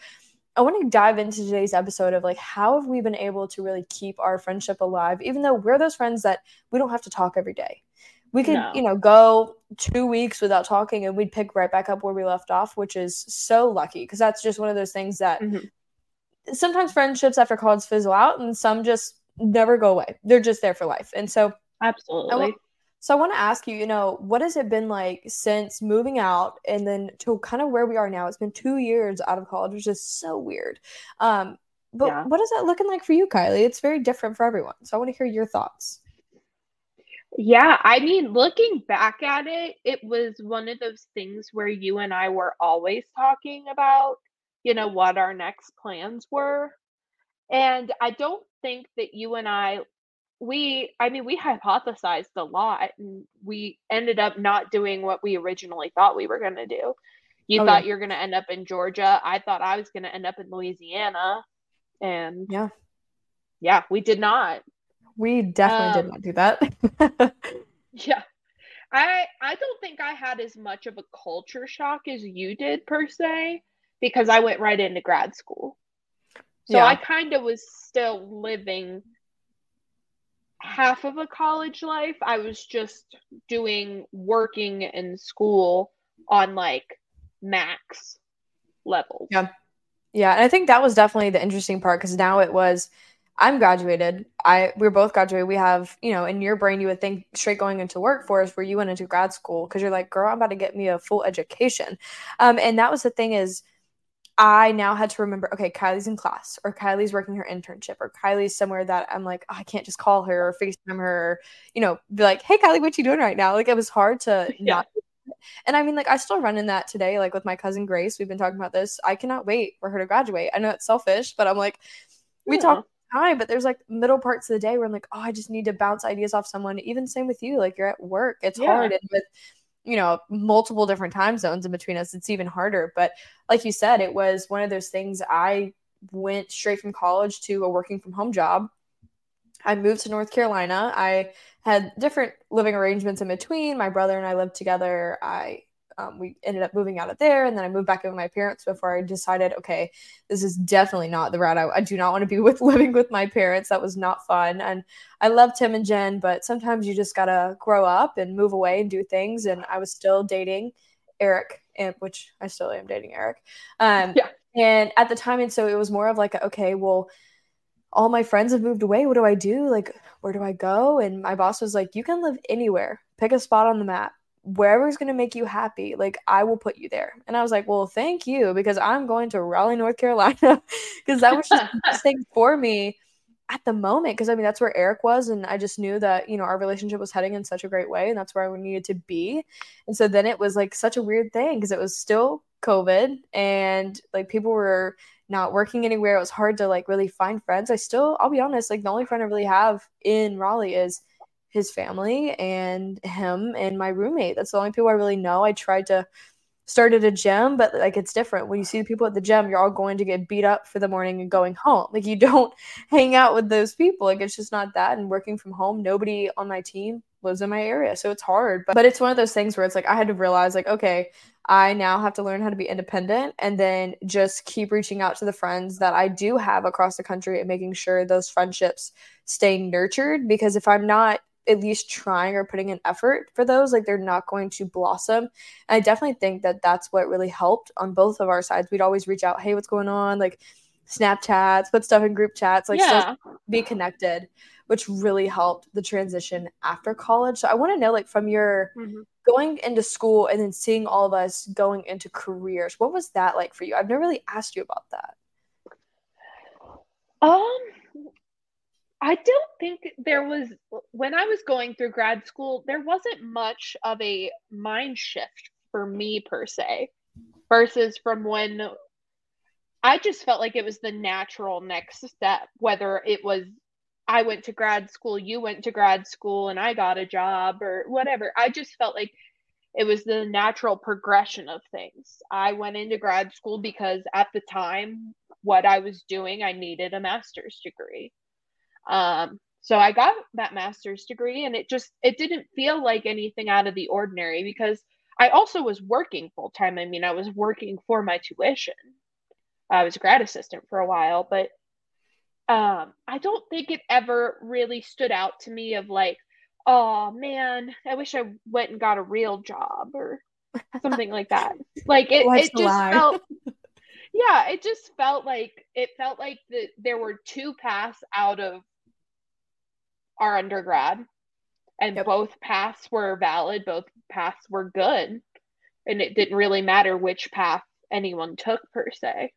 I 0.56 0.60
want 0.62 0.82
to 0.82 0.90
dive 0.90 1.18
into 1.18 1.44
today's 1.44 1.72
episode 1.72 2.14
of 2.14 2.24
like 2.24 2.36
how 2.36 2.80
have 2.80 2.88
we 2.88 3.00
been 3.00 3.14
able 3.14 3.46
to 3.48 3.62
really 3.62 3.86
keep 3.88 4.18
our 4.18 4.38
friendship 4.38 4.80
alive, 4.80 5.22
even 5.22 5.42
though 5.42 5.54
we're 5.54 5.78
those 5.78 5.94
friends 5.94 6.22
that 6.22 6.40
we 6.72 6.80
don't 6.80 6.90
have 6.90 7.02
to 7.02 7.10
talk 7.10 7.34
every 7.36 7.54
day. 7.54 7.82
We 8.32 8.42
could, 8.42 8.54
no. 8.54 8.72
you 8.74 8.82
know, 8.82 8.96
go 8.96 9.56
two 9.76 10.04
weeks 10.04 10.40
without 10.40 10.64
talking 10.64 11.06
and 11.06 11.16
we'd 11.16 11.32
pick 11.32 11.54
right 11.54 11.70
back 11.70 11.88
up 11.88 12.02
where 12.02 12.12
we 12.12 12.24
left 12.24 12.50
off, 12.50 12.76
which 12.76 12.96
is 12.96 13.24
so 13.28 13.70
lucky 13.70 14.02
because 14.02 14.18
that's 14.18 14.42
just 14.42 14.58
one 14.58 14.68
of 14.68 14.74
those 14.74 14.92
things 14.92 15.18
that 15.18 15.40
mm-hmm. 15.40 16.52
sometimes 16.52 16.92
friendships 16.92 17.38
after 17.38 17.56
college 17.56 17.84
fizzle 17.84 18.12
out 18.12 18.40
and 18.40 18.56
some 18.56 18.84
just 18.84 19.18
never 19.38 19.78
go 19.78 19.92
away. 19.92 20.18
They're 20.24 20.40
just 20.40 20.60
there 20.60 20.74
for 20.74 20.86
life. 20.86 21.12
And 21.14 21.30
so 21.30 21.52
absolutely. 21.82 22.54
So 23.00 23.14
I 23.14 23.16
want 23.20 23.32
to 23.32 23.38
ask 23.38 23.66
you, 23.66 23.76
you 23.76 23.86
know, 23.86 24.18
what 24.20 24.42
has 24.42 24.56
it 24.56 24.68
been 24.68 24.88
like 24.88 25.22
since 25.26 25.80
moving 25.80 26.18
out 26.18 26.58
and 26.66 26.86
then 26.86 27.10
to 27.18 27.38
kind 27.38 27.62
of 27.62 27.70
where 27.70 27.86
we 27.86 27.96
are 27.96 28.10
now? 28.10 28.26
It's 28.26 28.36
been 28.36 28.52
two 28.52 28.78
years 28.78 29.20
out 29.26 29.38
of 29.38 29.48
college, 29.48 29.72
which 29.72 29.86
is 29.86 30.04
so 30.04 30.36
weird. 30.36 30.80
Um, 31.20 31.58
but 31.92 32.06
yeah. 32.06 32.24
what 32.24 32.40
is 32.40 32.50
that 32.50 32.66
looking 32.66 32.88
like 32.88 33.04
for 33.04 33.12
you, 33.12 33.26
Kylie? 33.26 33.64
It's 33.64 33.80
very 33.80 34.00
different 34.00 34.36
for 34.36 34.44
everyone. 34.44 34.74
So 34.82 34.96
I 34.96 34.98
want 34.98 35.12
to 35.12 35.16
hear 35.16 35.26
your 35.26 35.46
thoughts. 35.46 36.00
Yeah, 37.36 37.76
I 37.82 38.00
mean, 38.00 38.32
looking 38.32 38.82
back 38.88 39.22
at 39.22 39.46
it, 39.46 39.76
it 39.84 40.00
was 40.02 40.34
one 40.40 40.68
of 40.68 40.80
those 40.80 41.06
things 41.14 41.50
where 41.52 41.68
you 41.68 41.98
and 41.98 42.12
I 42.12 42.30
were 42.30 42.54
always 42.58 43.04
talking 43.16 43.66
about, 43.70 44.16
you 44.64 44.74
know, 44.74 44.88
what 44.88 45.18
our 45.18 45.34
next 45.34 45.72
plans 45.80 46.26
were. 46.30 46.72
And 47.50 47.92
I 48.00 48.10
don't 48.10 48.42
think 48.60 48.86
that 48.96 49.14
you 49.14 49.36
and 49.36 49.48
I 49.48 49.80
we 50.40 50.94
i 51.00 51.08
mean 51.08 51.24
we 51.24 51.36
hypothesized 51.36 52.26
a 52.36 52.44
lot 52.44 52.90
and 52.98 53.24
we 53.44 53.78
ended 53.90 54.18
up 54.18 54.38
not 54.38 54.70
doing 54.70 55.02
what 55.02 55.22
we 55.22 55.36
originally 55.36 55.90
thought 55.94 56.16
we 56.16 56.26
were 56.26 56.38
going 56.38 56.56
to 56.56 56.66
do. 56.66 56.94
You 57.48 57.62
oh, 57.62 57.66
thought 57.66 57.82
yeah. 57.82 57.88
you're 57.88 57.98
going 57.98 58.10
to 58.10 58.20
end 58.20 58.34
up 58.34 58.44
in 58.48 58.64
georgia. 58.64 59.20
I 59.22 59.40
thought 59.40 59.62
i 59.62 59.76
was 59.76 59.90
going 59.90 60.04
to 60.04 60.14
end 60.14 60.26
up 60.26 60.36
in 60.38 60.48
louisiana. 60.50 61.44
And 62.00 62.46
yeah. 62.50 62.68
Yeah 63.60 63.82
we 63.90 64.00
did 64.00 64.20
not. 64.20 64.62
We 65.16 65.42
definitely 65.42 65.86
um, 65.88 65.94
did 65.94 66.10
not 66.10 66.22
do 66.22 66.32
that. 66.34 67.34
Yeah. 67.92 68.22
I 68.92 69.24
i 69.42 69.54
don't 69.56 69.80
think 69.80 70.00
i 70.00 70.12
had 70.12 70.38
as 70.40 70.56
much 70.56 70.86
of 70.86 70.96
a 70.98 71.02
culture 71.24 71.66
shock 71.66 72.02
as 72.06 72.22
you 72.22 72.54
did 72.54 72.86
per 72.86 73.08
se 73.08 73.62
because 74.00 74.28
i 74.28 74.38
went 74.38 74.60
right 74.60 74.78
into 74.78 75.00
grad 75.00 75.34
school. 75.34 75.76
So 76.70 76.76
yeah. 76.76 76.84
I 76.84 76.94
kind 76.94 77.32
of 77.32 77.42
was 77.42 77.66
still 77.68 78.40
living 78.40 79.02
half 80.60 81.04
of 81.04 81.16
a 81.16 81.26
college 81.26 81.82
life. 81.82 82.16
I 82.22 82.38
was 82.38 82.64
just 82.64 83.16
doing 83.48 84.06
working 84.12 84.82
in 84.82 85.18
school 85.18 85.92
on 86.28 86.54
like 86.54 86.98
max 87.40 88.18
level 88.84 89.28
Yeah. 89.30 89.48
Yeah. 90.12 90.32
And 90.32 90.42
I 90.42 90.48
think 90.48 90.66
that 90.66 90.82
was 90.82 90.94
definitely 90.94 91.30
the 91.30 91.42
interesting 91.42 91.80
part 91.80 92.00
because 92.00 92.16
now 92.16 92.40
it 92.40 92.52
was 92.52 92.90
I'm 93.40 93.58
graduated. 93.58 94.26
I 94.44 94.72
we're 94.76 94.90
both 94.90 95.12
graduated. 95.12 95.46
We 95.46 95.54
have, 95.54 95.96
you 96.02 96.12
know, 96.12 96.24
in 96.24 96.42
your 96.42 96.56
brain 96.56 96.80
you 96.80 96.88
would 96.88 97.00
think 97.00 97.26
straight 97.34 97.58
going 97.58 97.78
into 97.78 98.00
workforce 98.00 98.56
where 98.56 98.64
you 98.64 98.76
went 98.76 98.90
into 98.90 99.06
grad 99.06 99.32
school 99.32 99.66
because 99.66 99.80
you're 99.80 99.92
like, 99.92 100.10
girl, 100.10 100.28
I'm 100.28 100.38
about 100.38 100.50
to 100.50 100.56
get 100.56 100.74
me 100.74 100.88
a 100.88 100.98
full 100.98 101.22
education. 101.22 101.98
Um, 102.40 102.58
and 102.58 102.78
that 102.78 102.90
was 102.90 103.04
the 103.04 103.10
thing 103.10 103.34
is 103.34 103.62
I 104.38 104.70
now 104.70 104.94
had 104.94 105.10
to 105.10 105.22
remember, 105.22 105.52
okay, 105.52 105.68
Kylie's 105.68 106.06
in 106.06 106.16
class, 106.16 106.60
or 106.62 106.72
Kylie's 106.72 107.12
working 107.12 107.34
her 107.34 107.46
internship, 107.50 107.96
or 108.00 108.12
Kylie's 108.22 108.56
somewhere 108.56 108.84
that 108.84 109.08
I'm 109.10 109.24
like, 109.24 109.44
oh, 109.50 109.56
I 109.58 109.64
can't 109.64 109.84
just 109.84 109.98
call 109.98 110.22
her 110.22 110.48
or 110.48 110.54
FaceTime 110.62 110.98
her, 110.98 111.32
or, 111.32 111.40
you 111.74 111.82
know, 111.82 111.98
be 112.14 112.22
like, 112.22 112.42
hey, 112.42 112.56
Kylie, 112.56 112.80
what 112.80 112.96
you 112.96 113.02
doing 113.02 113.18
right 113.18 113.36
now? 113.36 113.54
Like, 113.54 113.66
it 113.66 113.74
was 113.74 113.88
hard 113.88 114.20
to 114.20 114.54
yeah. 114.60 114.74
not. 114.74 114.86
And 115.66 115.76
I 115.76 115.82
mean, 115.82 115.96
like, 115.96 116.08
I 116.08 116.16
still 116.16 116.40
run 116.40 116.56
in 116.56 116.66
that 116.66 116.86
today, 116.86 117.18
like 117.18 117.34
with 117.34 117.44
my 117.44 117.56
cousin 117.56 117.84
Grace. 117.84 118.18
We've 118.18 118.28
been 118.28 118.38
talking 118.38 118.58
about 118.58 118.72
this. 118.72 119.00
I 119.04 119.16
cannot 119.16 119.44
wait 119.44 119.74
for 119.80 119.90
her 119.90 119.98
to 119.98 120.06
graduate. 120.06 120.50
I 120.54 120.60
know 120.60 120.70
it's 120.70 120.86
selfish, 120.86 121.34
but 121.36 121.48
I'm 121.48 121.56
like, 121.56 121.80
we 122.46 122.56
yeah. 122.56 122.62
talk 122.62 122.86
time, 123.12 123.38
but 123.38 123.48
there's 123.48 123.64
like 123.64 123.78
middle 123.88 124.18
parts 124.18 124.48
of 124.48 124.54
the 124.54 124.60
day 124.60 124.76
where 124.78 124.86
I'm 124.86 124.92
like, 124.92 125.06
oh, 125.12 125.20
I 125.20 125.32
just 125.32 125.50
need 125.50 125.64
to 125.66 125.72
bounce 125.72 126.04
ideas 126.04 126.34
off 126.34 126.46
someone. 126.46 126.78
Even 126.78 127.06
same 127.06 127.26
with 127.26 127.42
you, 127.42 127.58
like 127.58 127.76
you're 127.76 127.88
at 127.88 128.02
work, 128.02 128.38
it's 128.42 128.58
yeah. 128.58 128.66
hard. 128.66 128.92
And 128.92 129.00
with 129.10 129.24
you 129.88 129.96
know 129.96 130.18
multiple 130.28 130.86
different 130.86 131.14
time 131.14 131.38
zones 131.38 131.64
in 131.64 131.72
between 131.72 131.96
us 131.96 132.14
it's 132.14 132.30
even 132.30 132.46
harder. 132.46 132.92
But 132.94 133.12
like 133.48 133.64
you 133.64 133.72
said 133.72 134.00
it 134.00 134.12
was 134.14 134.46
one 134.48 134.62
of 134.62 134.70
those 134.70 134.88
things 134.88 135.22
i 135.28 135.72
went 136.12 136.52
straight 136.52 136.80
from 136.80 136.92
college 136.92 137.40
to 137.40 137.64
a 137.64 137.68
working 137.68 137.98
from 137.98 138.12
home 138.12 138.32
job. 138.32 138.68
I 139.64 139.74
moved 139.74 140.02
to 140.02 140.10
north 140.10 140.30
carolina. 140.30 140.92
I 140.94 141.30
had 141.62 141.92
different 141.98 142.34
living 142.50 142.74
arrangements 142.74 143.20
in 143.20 143.28
between. 143.28 143.76
My 143.78 143.88
brother 143.88 144.16
and 144.16 144.26
i 144.26 144.34
lived 144.34 144.54
together. 144.54 145.18
I 145.22 145.62
um, 145.98 146.18
we 146.18 146.36
ended 146.44 146.62
up 146.62 146.72
moving 146.72 146.98
out 146.98 147.10
of 147.10 147.18
there 147.18 147.44
and 147.44 147.56
then 147.56 147.64
i 147.64 147.68
moved 147.68 147.86
back 147.86 148.04
in 148.04 148.10
with 148.10 148.16
my 148.16 148.28
parents 148.28 148.64
before 148.64 148.96
i 148.96 149.02
decided 149.02 149.52
okay 149.58 149.90
this 150.28 150.42
is 150.42 150.56
definitely 150.56 151.08
not 151.08 151.32
the 151.32 151.38
route 151.38 151.58
I, 151.58 151.68
I, 151.68 151.80
do 151.80 151.96
not 151.96 152.12
want 152.12 152.22
to 152.22 152.26
be 152.26 152.38
with 152.40 152.60
living 152.60 152.92
with 152.92 153.10
my 153.10 153.26
parents. 153.26 153.68
That 153.68 153.82
was 153.82 153.96
not 153.96 154.24
fun 154.26 154.60
and 154.60 154.84
i 155.20 155.28
love 155.28 155.50
tim 155.56 155.74
and 155.74 155.84
jen 155.84 156.20
but 156.20 156.44
sometimes 156.44 156.86
you 156.86 156.94
just 156.94 157.14
gotta 157.14 157.56
grow 157.58 157.84
up 157.84 158.16
and 158.16 158.36
move 158.36 158.52
away 158.52 158.80
and 158.80 158.90
do 158.90 159.02
things 159.02 159.46
and 159.46 159.64
i 159.70 159.78
was 159.78 159.90
still 159.90 160.22
dating 160.22 160.70
eric 161.20 161.62
and 161.76 161.94
which 161.98 162.32
i 162.40 162.46
still 162.46 162.70
am 162.70 162.86
dating 162.86 163.14
eric 163.14 163.38
um, 163.80 164.14
yeah. 164.16 164.28
and 164.54 164.92
at 164.96 165.08
the 165.08 165.16
time 165.16 165.40
and 165.40 165.52
so 165.52 165.66
it 165.66 165.74
was 165.74 165.90
more 165.90 166.08
of 166.08 166.16
like 166.16 166.40
okay 166.42 166.74
well 166.74 167.10
all 167.92 168.08
my 168.08 168.22
friends 168.22 168.52
have 168.52 168.62
moved 168.62 168.82
away 168.82 169.06
what 169.06 169.14
do 169.14 169.24
i 169.24 169.34
do? 169.34 169.68
Like 169.68 169.94
where 170.20 170.32
do 170.32 170.42
i 170.42 170.52
go? 170.52 170.98
And 170.98 171.22
my 171.22 171.34
boss 171.34 171.60
was 171.60 171.74
like 171.74 171.94
you 171.94 172.04
can 172.04 172.22
live 172.22 172.36
anywhere. 172.48 173.00
Pick 173.16 173.32
a 173.32 173.38
spot 173.38 173.66
on 173.66 173.78
the 173.78 173.84
map 173.84 174.12
wherever's 174.42 174.96
going 174.96 175.08
to 175.08 175.14
make 175.14 175.34
you 175.34 175.44
happy, 175.44 175.94
like 175.96 176.16
I 176.26 176.44
will 176.44 176.56
put 176.56 176.76
you 176.76 176.88
there. 176.88 177.12
And 177.26 177.36
I 177.36 177.42
was 177.42 177.50
like, 177.50 177.68
well, 177.68 177.86
thank 177.86 178.26
you 178.26 178.54
because 178.54 178.78
I'm 178.78 179.06
going 179.06 179.30
to 179.30 179.42
Raleigh, 179.42 179.76
North 179.76 179.96
Carolina 179.96 180.62
because 181.06 181.20
that 181.20 181.36
was 181.36 181.48
just 181.48 181.72
the 181.72 181.80
best 181.84 182.02
thing 182.02 182.24
for 182.32 182.56
me 182.56 182.96
at 183.50 183.64
the 183.64 183.72
moment. 183.72 184.16
Because 184.16 184.28
I 184.28 184.34
mean, 184.34 184.44
that's 184.44 184.60
where 184.60 184.76
Eric 184.76 185.04
was. 185.04 185.28
And 185.28 185.44
I 185.46 185.58
just 185.58 185.78
knew 185.78 185.98
that, 185.98 186.28
you 186.28 186.36
know, 186.36 186.44
our 186.44 186.58
relationship 186.58 187.00
was 187.00 187.12
heading 187.12 187.34
in 187.34 187.44
such 187.44 187.64
a 187.64 187.68
great 187.68 187.90
way. 187.90 188.08
And 188.08 188.18
that's 188.18 188.34
where 188.34 188.52
I 188.52 188.58
needed 188.58 188.84
to 188.84 188.94
be. 188.94 189.44
And 189.86 189.96
so 189.96 190.08
then 190.08 190.26
it 190.26 190.38
was 190.38 190.56
like 190.56 190.74
such 190.74 190.96
a 190.96 191.02
weird 191.02 191.32
thing 191.32 191.56
because 191.56 191.72
it 191.72 191.78
was 191.78 191.96
still 191.96 192.42
COVID 192.62 193.18
and 193.32 194.00
like 194.12 194.28
people 194.28 194.50
were 194.50 194.96
not 195.28 195.52
working 195.52 195.84
anywhere. 195.84 196.16
It 196.16 196.20
was 196.20 196.30
hard 196.30 196.56
to 196.58 196.68
like 196.68 196.88
really 196.88 197.08
find 197.08 197.42
friends. 197.44 197.70
I 197.70 197.76
still, 197.76 198.16
I'll 198.18 198.30
be 198.30 198.40
honest, 198.40 198.70
like 198.70 198.82
the 198.82 198.90
only 198.90 199.04
friend 199.04 199.22
I 199.22 199.26
really 199.26 199.44
have 199.44 199.86
in 200.02 200.38
Raleigh 200.38 200.74
is 200.74 201.02
his 201.48 201.70
family 201.70 202.32
and 202.32 203.00
him 203.04 203.54
and 203.56 203.78
my 203.78 203.88
roommate. 203.88 204.36
That's 204.36 204.52
the 204.52 204.58
only 204.58 204.72
people 204.72 204.88
I 204.88 204.92
really 204.92 205.16
know. 205.16 205.44
I 205.44 205.52
tried 205.52 205.86
to 205.86 206.06
start 206.68 206.92
at 206.92 207.02
a 207.02 207.10
gym, 207.10 207.56
but 207.56 207.74
like 207.74 207.96
it's 207.96 208.12
different. 208.12 208.48
When 208.48 208.58
you 208.58 208.64
see 208.64 208.82
people 208.84 209.06
at 209.06 209.14
the 209.14 209.22
gym, 209.22 209.48
you're 209.48 209.58
all 209.58 209.70
going 209.70 209.98
to 209.98 210.04
get 210.04 210.28
beat 210.28 210.44
up 210.44 210.68
for 210.68 210.78
the 210.78 210.86
morning 210.88 211.20
and 211.20 211.30
going 211.30 211.54
home. 211.54 211.88
Like 211.92 212.06
you 212.06 212.16
don't 212.20 212.52
hang 212.90 213.14
out 213.14 213.34
with 213.34 213.48
those 213.48 213.74
people. 213.74 214.06
Like 214.06 214.20
it's 214.20 214.36
just 214.36 214.52
not 214.52 214.74
that. 214.74 214.98
And 214.98 215.08
working 215.08 215.38
from 215.38 215.52
home, 215.52 215.82
nobody 215.82 216.30
on 216.36 216.46
my 216.48 216.60
team 216.60 217.02
lives 217.22 217.40
in 217.40 217.50
my 217.50 217.62
area. 217.62 217.96
So 217.96 218.10
it's 218.10 218.22
hard. 218.22 218.64
But, 218.66 218.74
but 218.74 218.84
it's 218.84 219.00
one 219.00 219.10
of 219.10 219.16
those 219.16 219.32
things 219.32 219.56
where 219.56 219.66
it's 219.66 219.74
like 219.74 219.86
I 219.86 219.96
had 219.96 220.08
to 220.08 220.14
realize 220.14 220.54
like, 220.54 220.68
okay, 220.68 221.08
I 221.48 221.72
now 221.72 221.98
have 222.00 222.12
to 222.14 222.22
learn 222.22 222.42
how 222.42 222.50
to 222.50 222.56
be 222.56 222.68
independent 222.68 223.34
and 223.38 223.58
then 223.58 223.94
just 224.06 224.44
keep 224.44 224.70
reaching 224.70 225.00
out 225.00 225.16
to 225.16 225.24
the 225.24 225.32
friends 225.32 225.78
that 225.78 225.94
I 225.94 226.08
do 226.08 226.36
have 226.36 226.66
across 226.66 226.98
the 226.98 227.02
country 227.02 227.40
and 227.40 227.48
making 227.48 227.72
sure 227.72 228.04
those 228.04 228.28
friendships 228.28 228.92
stay 229.24 229.58
nurtured 229.58 230.28
because 230.28 230.56
if 230.56 230.68
I'm 230.68 230.86
not 230.86 231.20
at 231.48 231.60
least 231.60 231.90
trying 231.90 232.36
or 232.36 232.44
putting 232.44 232.70
an 232.70 232.80
effort 232.84 233.30
for 233.34 233.44
those, 233.44 233.72
like 233.72 233.86
they're 233.86 233.98
not 233.98 234.26
going 234.26 234.50
to 234.50 234.66
blossom. 234.66 235.24
And 235.24 235.30
I 235.76 235.80
definitely 235.80 236.14
think 236.14 236.42
that 236.42 236.62
that's 236.62 236.92
what 236.92 237.08
really 237.08 237.28
helped 237.28 237.70
on 237.76 237.94
both 237.94 238.20
of 238.20 238.28
our 238.28 238.42
sides. 238.42 238.68
We'd 238.70 238.80
always 238.80 239.08
reach 239.08 239.24
out, 239.24 239.40
hey, 239.40 239.54
what's 239.54 239.66
going 239.66 239.88
on? 239.88 240.18
Like 240.18 240.40
Snapchats, 240.86 241.70
put 241.70 241.84
stuff 241.84 242.02
in 242.02 242.14
group 242.14 242.34
chats, 242.34 242.68
like 242.68 242.80
yeah. 242.80 243.14
be 243.48 243.62
connected, 243.62 244.28
which 244.68 244.88
really 244.88 245.26
helped 245.26 245.68
the 245.74 245.82
transition 245.82 246.48
after 246.62 246.94
college. 246.94 247.38
So 247.38 247.48
I 247.48 247.54
want 247.54 247.72
to 247.72 247.78
know, 247.78 247.92
like, 247.92 248.08
from 248.08 248.28
your 248.28 248.72
mm-hmm. 248.76 249.00
going 249.26 249.58
into 249.58 249.82
school 249.82 250.26
and 250.26 250.40
then 250.40 250.52
seeing 250.52 250.86
all 250.86 251.06
of 251.06 251.14
us 251.14 251.46
going 251.46 251.84
into 251.86 252.10
careers, 252.10 252.78
what 252.78 252.92
was 252.92 253.10
that 253.10 253.36
like 253.36 253.54
for 253.54 253.64
you? 253.64 253.74
I've 253.74 253.88
never 253.88 254.00
really 254.00 254.22
asked 254.28 254.56
you 254.56 254.62
about 254.62 254.84
that. 254.90 255.14
Um, 257.20 257.58
I 259.00 259.14
don't 259.14 259.50
think 259.60 259.80
there 259.98 260.24
was 260.24 260.48
when 260.90 261.14
I 261.14 261.24
was 261.26 261.40
going 261.46 261.74
through 261.74 261.92
grad 261.92 262.26
school, 262.26 262.64
there 262.66 262.80
wasn't 262.80 263.22
much 263.22 263.76
of 263.84 264.00
a 264.00 264.30
mind 264.50 264.98
shift 264.98 265.50
for 265.70 265.86
me 265.86 266.20
per 266.20 266.46
se 266.46 266.90
versus 267.48 267.98
from 268.02 268.24
when 268.24 268.60
I 269.82 269.98
just 269.98 270.24
felt 270.24 270.40
like 270.40 270.56
it 270.56 270.64
was 270.64 270.80
the 270.80 270.90
natural 270.90 271.60
next 271.60 272.06
step, 272.08 272.48
whether 272.56 273.00
it 273.06 273.24
was 273.24 273.44
I 274.08 274.22
went 274.22 274.44
to 274.44 274.52
grad 274.52 274.90
school, 274.90 275.18
you 275.18 275.40
went 275.40 275.64
to 275.64 275.70
grad 275.70 276.06
school, 276.06 276.48
and 276.48 276.58
I 276.58 276.72
got 276.72 276.96
a 276.96 277.06
job 277.06 277.62
or 277.62 277.84
whatever. 277.88 278.32
I 278.36 278.48
just 278.48 278.74
felt 278.76 278.94
like 278.94 279.12
it 279.74 279.84
was 279.84 280.02
the 280.02 280.24
natural 280.24 280.76
progression 280.76 281.48
of 281.48 281.60
things. 281.70 282.16
I 282.32 282.54
went 282.54 282.78
into 282.78 282.96
grad 282.96 283.34
school 283.34 283.58
because 283.58 284.00
at 284.14 284.28
the 284.32 284.40
time, 284.50 285.14
what 285.42 285.66
I 285.66 285.80
was 285.80 286.02
doing, 286.08 286.42
I 286.42 286.52
needed 286.52 286.94
a 286.94 287.00
master's 287.00 287.60
degree. 287.62 288.12
Um, 288.88 289.38
so 289.60 289.76
I 289.76 289.92
got 289.92 290.14
that 290.34 290.54
master's 290.54 291.04
degree 291.04 291.44
and 291.44 291.54
it 291.54 291.68
just 291.68 291.90
it 292.02 292.16
didn't 292.16 292.46
feel 292.56 292.82
like 292.82 293.04
anything 293.04 293.48
out 293.48 293.66
of 293.66 293.74
the 293.74 293.88
ordinary 293.88 294.42
because 294.42 294.82
I 295.20 295.28
also 295.28 295.62
was 295.62 295.82
working 295.82 296.30
full 296.34 296.50
time. 296.50 296.78
I 296.78 296.86
mean, 296.86 297.04
I 297.04 297.12
was 297.12 297.28
working 297.28 297.78
for 297.86 298.02
my 298.02 298.18
tuition. 298.18 298.74
I 299.70 299.84
was 299.84 299.96
a 299.96 299.98
grad 299.98 300.22
assistant 300.22 300.64
for 300.70 300.78
a 300.78 300.86
while, 300.86 301.26
but 301.28 301.50
um, 302.48 302.94
I 303.06 303.18
don't 303.18 303.44
think 303.50 303.70
it 303.70 303.82
ever 303.90 304.38
really 304.40 304.80
stood 304.80 305.12
out 305.12 305.40
to 305.40 305.50
me 305.50 305.74
of 305.74 305.90
like, 305.90 306.16
oh 306.66 307.10
man, 307.10 307.74
I 307.86 307.96
wish 307.96 308.14
I 308.14 308.22
went 308.50 308.70
and 308.70 308.80
got 308.80 308.96
a 308.96 309.02
real 309.02 309.38
job 309.38 309.90
or 309.92 310.22
something 310.82 311.10
like 311.10 311.28
that. 311.28 311.56
Like 311.86 312.10
it, 312.10 312.26
it 312.26 312.52
just 312.56 312.64
lie. 312.64 312.92
felt 312.92 313.22
yeah, 314.14 314.48
it 314.48 314.62
just 314.62 314.92
felt 314.96 315.26
like 315.26 315.66
it 315.74 315.90
felt 315.96 316.18
like 316.18 316.38
that 316.50 316.68
there 316.78 316.98
were 316.98 317.20
two 317.26 317.54
paths 317.54 318.02
out 318.14 318.40
of 318.40 318.62
our 320.20 320.36
undergrad 320.36 321.04
and 321.80 321.96
yep. 321.96 322.06
both 322.06 322.40
paths 322.40 322.88
were 322.90 323.16
valid 323.16 323.64
both 323.64 323.84
paths 324.10 324.46
were 324.48 324.70
good 324.70 325.20
and 325.86 326.00
it 326.02 326.14
didn't 326.14 326.36
really 326.36 326.62
matter 326.62 326.96
which 326.96 327.30
path 327.32 327.62
anyone 327.90 328.36
took 328.36 328.60
per 328.72 328.86
se 328.92 329.32